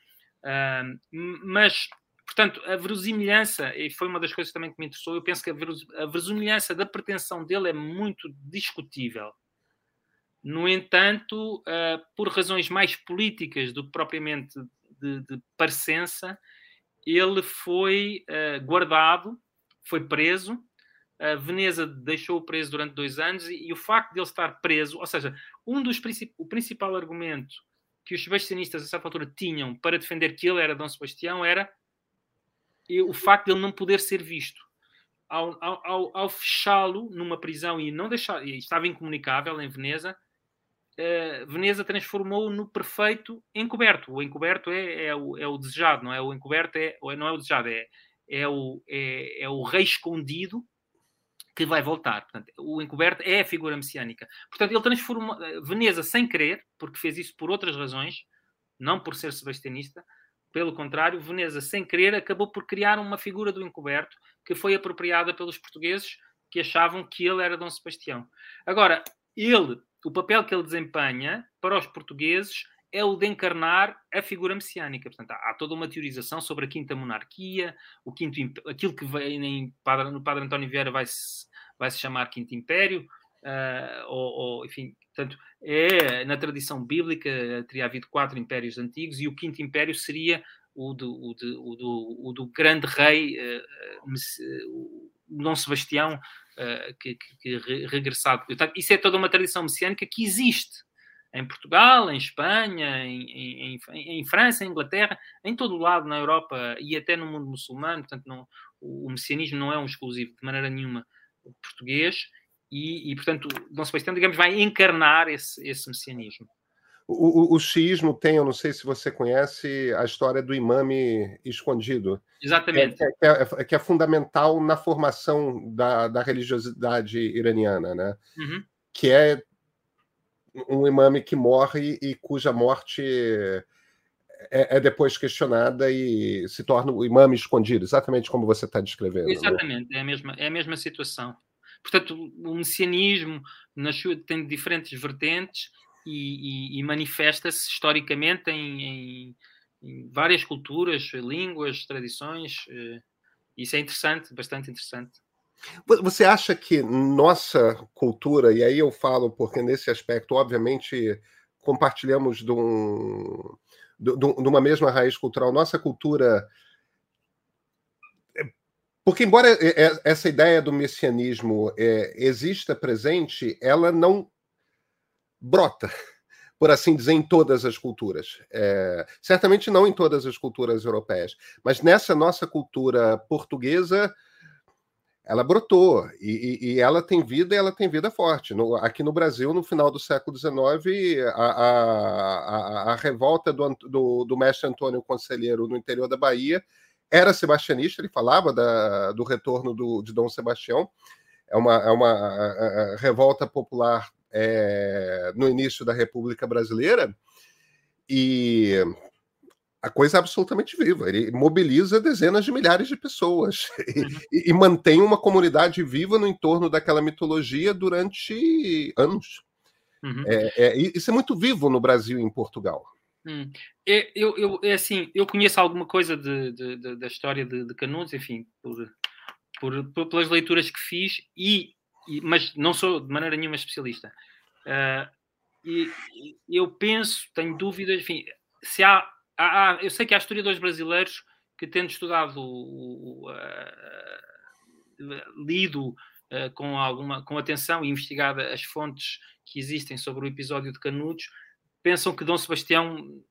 [0.43, 0.99] Uh,
[1.43, 1.87] mas
[2.25, 5.51] Portanto, a verosimilhança, e foi uma das coisas também que me interessou, eu penso que
[5.51, 9.31] a verosimilhança da pretensão dele é muito discutível.
[10.43, 14.59] No entanto, uh, por razões mais políticas do que propriamente
[14.99, 16.37] de, de parecença,
[17.05, 19.39] ele foi uh, guardado,
[19.83, 20.57] foi preso.
[21.19, 24.99] A Veneza deixou-o preso durante dois anos e, e, o facto de ele estar preso,
[24.99, 25.33] ou seja,
[25.65, 27.55] um dos princip o principal argumento
[28.03, 31.71] que os sebastianistas a certa altura tinham para defender que ele era Dom Sebastião era
[32.89, 34.63] o facto de ele não poder ser visto.
[35.27, 40.15] Ao, ao, ao fechá-lo numa prisão e não deixar, e estava incomunicável em Veneza,
[40.99, 44.13] uh, Veneza transformou-o no perfeito encoberto.
[44.13, 46.21] O encoberto é, é, o, é o desejado, não é?
[46.21, 47.85] O encoberto é, não é o desejado, é,
[48.29, 50.63] é, o, é, é o rei escondido
[51.55, 52.21] que vai voltar.
[52.21, 54.27] Portanto, o encoberto é a figura messiânica.
[54.49, 58.15] Portanto, ele transformou eh, Veneza sem querer, porque fez isso por outras razões,
[58.77, 60.03] não por ser sebastianista,
[60.55, 65.33] pelo contrário, Veneza, sem querer, acabou por criar uma figura do encoberto que foi apropriada
[65.33, 66.17] pelos portugueses
[66.49, 68.25] que achavam que ele era Dom Sebastião.
[68.65, 69.03] Agora,
[69.35, 74.55] ele, o papel que ele desempenha para os portugueses é o de encarnar a figura
[74.55, 75.09] messiânica.
[75.09, 77.75] Portanto, há, toda uma teorização sobre a quinta monarquia,
[78.05, 79.73] o quinto, aquilo que vem em,
[80.09, 81.47] no Padre António Vieira vai se,
[81.77, 83.05] vai -se chamar Quinto Império,
[83.43, 89.27] uh, ou, ou, enfim, Portanto, é, na tradição bíblica teria havido quatro impérios antigos e
[89.27, 90.43] o quinto império seria
[90.75, 97.15] o do, o do, o do, o do grande rei uh, Dom Sebastião, uh, que,
[97.15, 98.45] que, que regressado.
[98.45, 100.83] Portanto, isso é toda uma tradição messiânica que existe
[101.33, 106.07] em Portugal, em Espanha, em, em, em, em, França, em Inglaterra, em todo o lado
[106.07, 108.03] na Europa e até no mundo muçulmano.
[108.03, 108.45] Portanto, não,
[108.81, 111.05] o, o messianismo não é um exclusivo de maneira nenhuma
[111.61, 112.27] português
[112.71, 116.47] e, e, portanto, Dom Sebastião, digamos, vai encarnar esse, esse messianismo.
[117.07, 121.39] O, o, o xiismo tem, eu não sei se você conhece, a história do imame
[121.45, 122.19] escondido.
[122.41, 122.97] Exatamente.
[122.97, 128.17] Que é, que é, que é fundamental na formação da, da religiosidade iraniana, né?
[128.37, 128.63] Uhum.
[128.91, 129.41] Que é
[130.67, 133.03] um imame que morre e cuja morte
[134.51, 139.27] é, é, depois questionada e se torna o imame escondido, exatamente como você está descrevendo.
[139.27, 139.33] Né?
[139.33, 139.97] Exatamente, né?
[139.97, 141.35] é, a mesma, é a mesma situação.
[141.85, 143.43] Portanto, o messianismo
[143.75, 145.69] nasceu, tem diferentes vertentes
[146.03, 149.35] e, e, e manifesta-se historicamente em, em,
[149.83, 152.65] em, várias culturas, línguas, tradições.
[152.67, 152.99] Eh,
[153.55, 155.11] isso é interessante, bastante interessante.
[156.01, 161.21] Você acha que nossa cultura, e aí eu falo porque nesse aspecto, obviamente,
[161.61, 163.55] compartilhamos de, um,
[163.99, 166.47] de, de uma mesma raiz cultural, nossa cultura
[169.05, 169.47] porque, embora
[170.03, 174.27] essa ideia do messianismo é, exista presente, ela não
[175.39, 175.91] brota,
[176.57, 178.39] por assim dizer, em todas as culturas.
[178.51, 184.11] É, certamente não em todas as culturas europeias, mas nessa nossa cultura portuguesa,
[185.23, 188.55] ela brotou e, e, e ela tem vida e ela tem vida forte.
[188.55, 192.39] No, aqui no Brasil, no final do século XIX, a, a,
[192.89, 196.63] a, a revolta do, do, do mestre Antônio Conselheiro no interior da Bahia
[197.11, 200.89] era sebastianista, ele falava da, do retorno do, de Dom Sebastião.
[201.49, 207.15] É uma, é uma a, a revolta popular é, no início da República Brasileira
[208.09, 208.83] e
[209.81, 211.07] a coisa é absolutamente viva.
[211.07, 214.07] Ele mobiliza dezenas de milhares de pessoas uhum.
[214.31, 219.43] e, e, mantém uma comunidade viva no entorno daquela mitologia durante anos.
[220.03, 220.23] Uhum.
[220.25, 222.83] É, é, isso é muito vivo no Brasil e em Portugal.
[223.25, 223.51] Hum.
[223.87, 227.73] É, eu, eu, é assim, eu conheço alguma coisa de, de, de, da história de,
[227.73, 228.75] Canudos, enfim, por,
[229.59, 231.73] por, por, pelas leituras que fiz, e,
[232.07, 234.13] e, mas não sou de maneira nenhuma especialista.
[234.65, 235.09] Uh,
[235.63, 235.91] e
[236.47, 238.23] eu penso, tenho dúvidas, enfim,
[238.63, 241.23] se há, há, há, eu sei que há historiadores brasileiros
[241.57, 243.31] que tendo estudado, uh,
[245.43, 250.71] lido uh, com alguma com atenção e investigado as fontes que existem sobre o episódio
[250.71, 251.29] de Canudos,
[251.85, 253.21] pensam que Dom Sebastião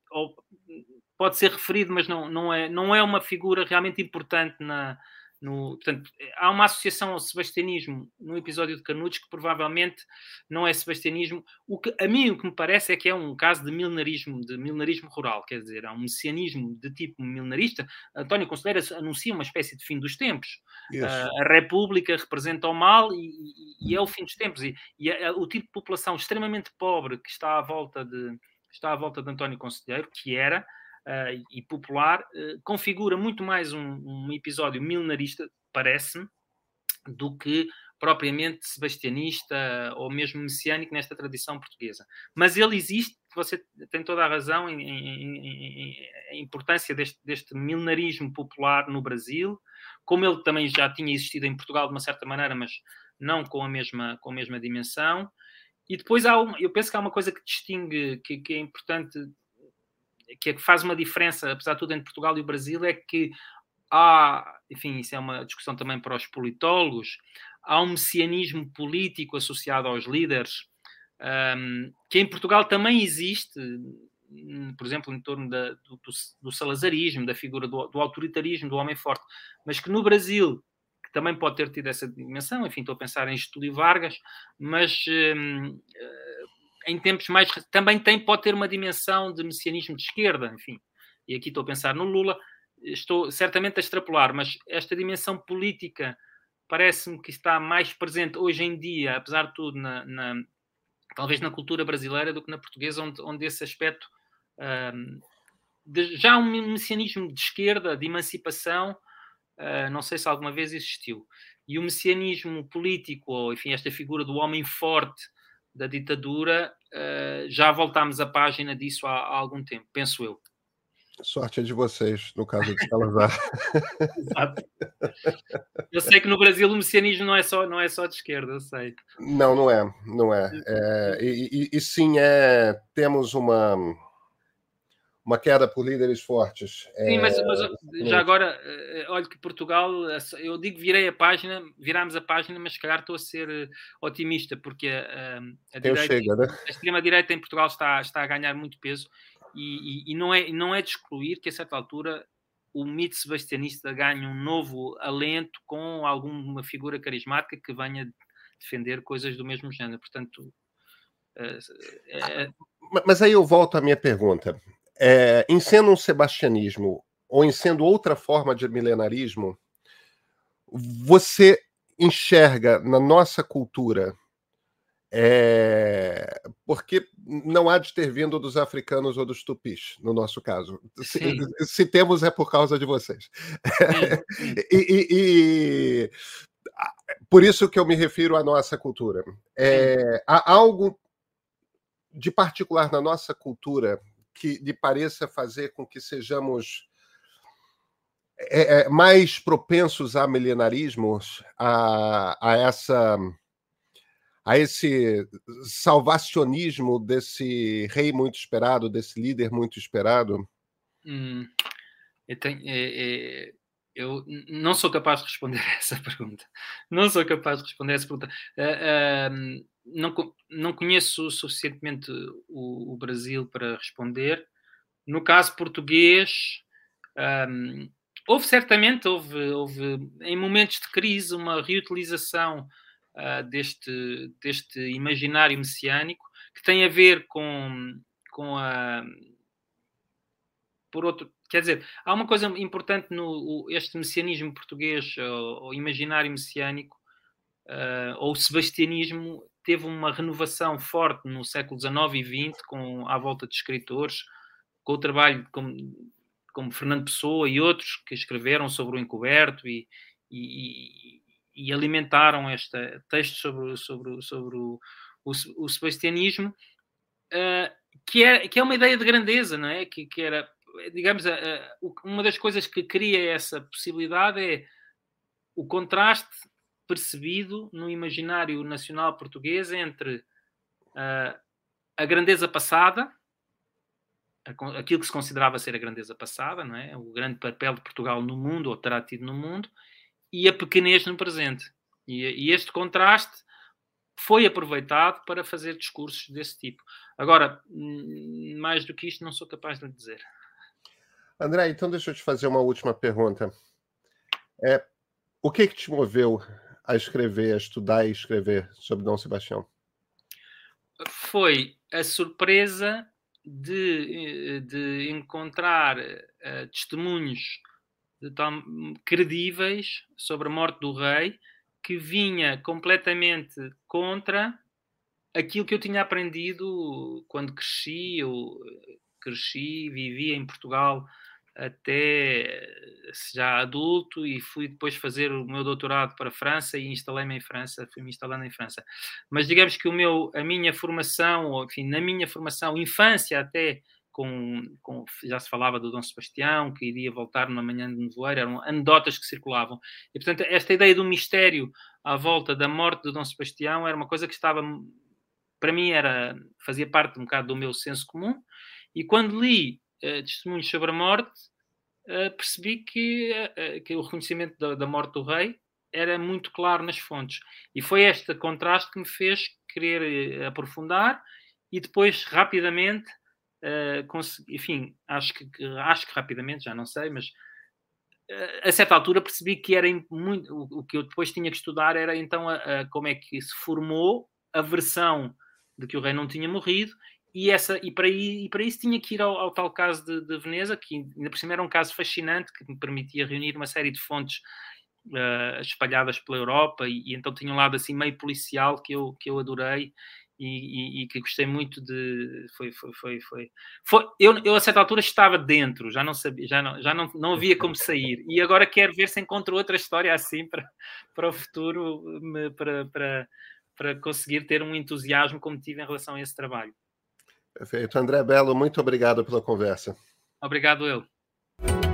[1.19, 4.97] pode ser referido, mas não, não, é, não é uma figura realmente importante na,
[5.41, 10.03] no, portanto, há uma associação ao sebastianismo no episódio de Canudos que provavelmente
[10.49, 11.45] não é sebastianismo.
[11.67, 14.41] O que a mim o que me parece é que é um caso de milenarismo,
[14.41, 17.87] de milenarismo rural, quer dizer, há um messianismo de tipo milenarista.
[18.17, 20.49] António Conselheiro anuncia uma espécie de fim dos tempos.
[20.93, 23.31] Uh, a República representa o mal e,
[23.81, 24.63] e, e é o fim dos tempos.
[24.63, 28.39] E, e é, é o tipo de população extremamente pobre que está à volta de
[28.73, 30.67] está à volta de António Conselheiro, que era
[31.07, 36.27] uh, e popular, uh, configura muito mais um, um episódio milenarista, parece-me,
[37.07, 37.67] do que
[37.99, 42.05] propriamente sebastianista ou mesmo messiânico nesta tradição portuguesa.
[42.35, 45.97] Mas ele existe, você tem toda a razão em, em,
[46.33, 49.59] em, importância deste, deste, milenarismo popular no Brasil,
[50.05, 52.73] como ele também já tinha existido em Portugal de uma certa maneira, mas
[53.19, 55.31] não com a mesma, com a mesma dimensão.
[55.89, 58.59] E depois há uma, eu penso que há uma coisa que distingue, que, que é
[58.59, 59.19] importante
[60.41, 62.93] que, é que faz uma diferença, apesar de tudo, entre Portugal e o Brasil, é
[62.93, 63.31] que
[63.91, 67.19] há, enfim, isso é uma discussão também para os politólogos,
[67.63, 70.67] há um messianismo político associado aos líderes,
[71.57, 73.61] um, que em Portugal também existe,
[74.77, 76.01] por exemplo, em torno da, do,
[76.43, 79.25] do, salazarismo, da figura do, do, autoritarismo, do homem forte,
[79.65, 80.63] mas que no Brasil,
[81.05, 84.19] que também pode ter tido essa dimensão, enfim, estou a pensar em Getúlio Vargas,
[84.59, 85.05] mas
[85.37, 85.81] um,
[86.87, 87.49] em tempos mais.
[87.71, 90.79] também tem, pode ter uma dimensão de messianismo de esquerda, enfim.
[91.27, 92.39] E aqui estou a pensar no Lula,
[92.83, 96.17] estou certamente a extrapolar, mas esta dimensão política
[96.69, 100.35] parece-me que está mais presente hoje em dia, apesar de tudo, na, na,
[101.15, 104.07] talvez na cultura brasileira do que na portuguesa, onde, onde esse aspecto.
[104.59, 105.21] Um,
[105.87, 108.97] de, já um messianismo de esquerda, de emancipação,
[109.59, 111.27] uh, não sei se alguma vez existiu.
[111.69, 115.23] E o messianismo político, ou enfim, esta figura do homem forte
[115.75, 120.39] da ditadura, uh, já voltámos a página disso há, há, algum tempo, penso eu.
[121.23, 123.31] Sorte é de vocês, no caso de Salazar.
[124.19, 124.65] Exato.
[125.93, 128.53] Eu sei que no Brasil o messianismo não é só, não é só de esquerda,
[128.53, 128.95] eu sei.
[129.21, 130.51] Não, não é, não é.
[130.67, 133.77] é e, e, e sim, é, temos uma
[135.25, 136.89] uma queda por líderes fortes.
[136.97, 137.21] Sim, é...
[137.21, 139.91] mas, mas, já agora, eh, olha que Portugal,
[140.39, 143.69] eu digo virei a página, virámos a página, mas se calhar estou a ser eh,
[144.03, 145.41] otimista, porque a,
[145.75, 146.47] a, direita, chega, né?
[146.67, 149.09] a extrema-direita em Portugal está, está a ganhar muito peso
[149.55, 152.27] e, e, e, não, é, não é de excluir que a certa altura
[152.75, 158.13] o mito sebastianista ganhe um novo alento com alguma figura carismática que venha
[158.61, 160.01] defender coisas do mesmo género.
[160.01, 160.53] Portanto,
[161.37, 162.49] é...
[163.07, 164.61] mas aí eu volto à minha pergunta.
[164.99, 169.59] É, em sendo um sebastianismo ou em sendo outra forma de milenarismo,
[170.71, 171.59] você
[171.99, 174.17] enxerga na nossa cultura
[175.17, 180.81] é, porque não há de ter vindo dos africanos ou dos tupis, no nosso caso.
[181.05, 181.21] Se,
[181.65, 183.31] se, temos, é por causa de vocês.
[184.73, 186.11] e, e, e,
[187.31, 189.23] por isso que eu me refiro à nossa cultura.
[189.57, 190.99] É, há algo
[192.13, 194.01] de particular na nossa cultura
[194.35, 196.89] que lhe pareça fazer com que sejamos
[198.39, 203.17] é, é, mais propensos a milenarismos, a, a essa
[204.45, 205.27] a esse
[205.63, 210.47] salvacionismo desse rei muito esperado, desse líder muito esperado?
[211.07, 211.49] Hum,
[212.29, 213.53] eu, tenho, é, é,
[213.95, 216.45] eu, não sou capaz de responder essa pergunta.
[216.91, 218.29] Não sou capaz de responder essa pergunta.
[218.59, 220.15] Uh, uh, não,
[220.51, 222.11] não conheço suficientemente
[222.49, 224.47] o, o, Brasil para responder.
[225.07, 226.63] No caso português,
[227.49, 227.91] um,
[228.27, 232.67] houve certamente, houve, houve em momentos de crise, uma reutilização
[233.15, 236.25] uh, deste, deste imaginário messiânico,
[236.55, 239.05] que tem a ver com, com a.
[240.91, 246.31] Por outro, quer dizer, há uma coisa importante no este messianismo português, ou, ou imaginário
[246.31, 246.97] messiânico,
[247.67, 253.47] uh, ou sebastianismo, teve uma renovação forte no século XIX e XX, com, à volta
[253.47, 254.25] de escritores,
[254.83, 255.75] com o trabalho como,
[256.53, 259.89] como Fernando Pessoa e outros que escreveram sobre o encoberto e,
[260.31, 261.23] e,
[261.57, 264.79] e alimentaram este texto sobre, sobre, sobre o,
[265.25, 267.75] o, o sebastianismo, uh,
[268.07, 269.87] que, é, que é uma ideia de grandeza, não é?
[269.87, 270.47] Que, que era,
[270.93, 271.25] digamos,
[272.05, 274.67] uma das coisas que cria essa possibilidade é
[275.57, 276.29] o contraste
[276.87, 281.39] percebido no imaginário nacional português entre uh,
[281.97, 283.11] a grandeza passada,
[284.77, 286.97] aquilo que se considerava ser a grandeza passada, não é?
[286.97, 289.69] o grande papel de Portugal no mundo, ou terá tido no mundo,
[290.33, 291.73] e a pequenez no presente.
[292.07, 293.43] E, e, este contraste
[294.19, 296.83] foi aproveitado para fazer discursos desse tipo.
[297.17, 300.21] Agora, hum, mais do que isto, não sou capaz de dizer.
[301.41, 303.51] André, então deixa eu te fazer uma última pergunta.
[304.63, 304.85] É,
[305.43, 306.41] o que, que te moveu
[306.87, 309.67] a escrever, a estudar e escrever sobre Dom Sebastião?
[311.09, 313.07] Foi a surpresa
[313.45, 317.61] de, de encontrar uh, testemunhos
[318.35, 321.39] tão credíveis sobre a morte do rei
[321.83, 323.55] que vinha completamente
[323.87, 324.59] contra
[325.35, 328.59] aquilo que eu tinha aprendido quando cresci, eu
[329.21, 331.07] cresci, vivi em Portugal
[331.57, 332.67] até
[333.33, 337.41] já adulto e fui depois fazer o meu doutorado para a França e instalei-me em
[337.41, 338.85] França, fui-me instalando em França.
[339.31, 344.63] Mas digamos que o meu, a minha formação, enfim, na minha formação, infância até, com,
[344.83, 348.63] com, já se falava do Dom Sebastião, que iria voltar numa manhã de nevoeiro, eram
[348.63, 349.79] anedotas que circulavam.
[350.15, 351.71] E, portanto, esta ideia do mistério
[352.03, 354.61] à volta da morte de Dom Sebastião era uma coisa que estava,
[355.61, 358.35] para mim, era, fazia parte um bocado do meu senso comum.
[358.95, 361.33] E quando li testemunhos sobre a morte,
[362.09, 365.59] uh, percebi que, uh, que o reconhecimento da, da morte do rei
[365.93, 367.41] era muito claro nas fontes.
[367.75, 371.23] E foi este contraste que me fez querer aprofundar
[371.75, 373.11] e depois, rapidamente,
[373.65, 377.27] uh, enfim, acho que, acho que rapidamente, já não sei, mas
[378.31, 380.55] uh, a certa altura percebi que era muito.
[380.55, 383.41] O, o, que eu depois tinha que estudar era então a, a, como é que
[383.41, 385.35] se formou a versão
[385.77, 386.93] de que o rei não tinha morrido.
[387.35, 390.25] E, essa, e, para, e para isso tinha que ir ao, ao tal caso de,
[390.25, 393.67] de, Veneza, que ainda por cima era um caso fascinante, que me permitia reunir uma
[393.67, 394.41] série de fontes
[395.07, 399.15] uh, espalhadas pela Europa, e, e, então tinha um lado assim meio policial que eu,
[399.19, 399.93] que eu adorei,
[400.39, 403.51] e, e, e, que gostei muito de foi foi foi foi,
[403.85, 407.09] foi eu, eu a certa altura estava dentro já não sabia já não já não,
[407.15, 408.25] não havia como sair.
[408.29, 410.69] E agora quero ver se encontro outra história assim para
[411.15, 412.03] para o futuro
[412.57, 413.29] para para
[413.77, 416.75] para conseguir ter um entusiasmo como tive em relação a esse trabalho
[417.55, 417.99] Perfeito.
[417.99, 419.97] André Belo, muito obrigado pela conversa.
[420.43, 421.94] Obrigado, eu.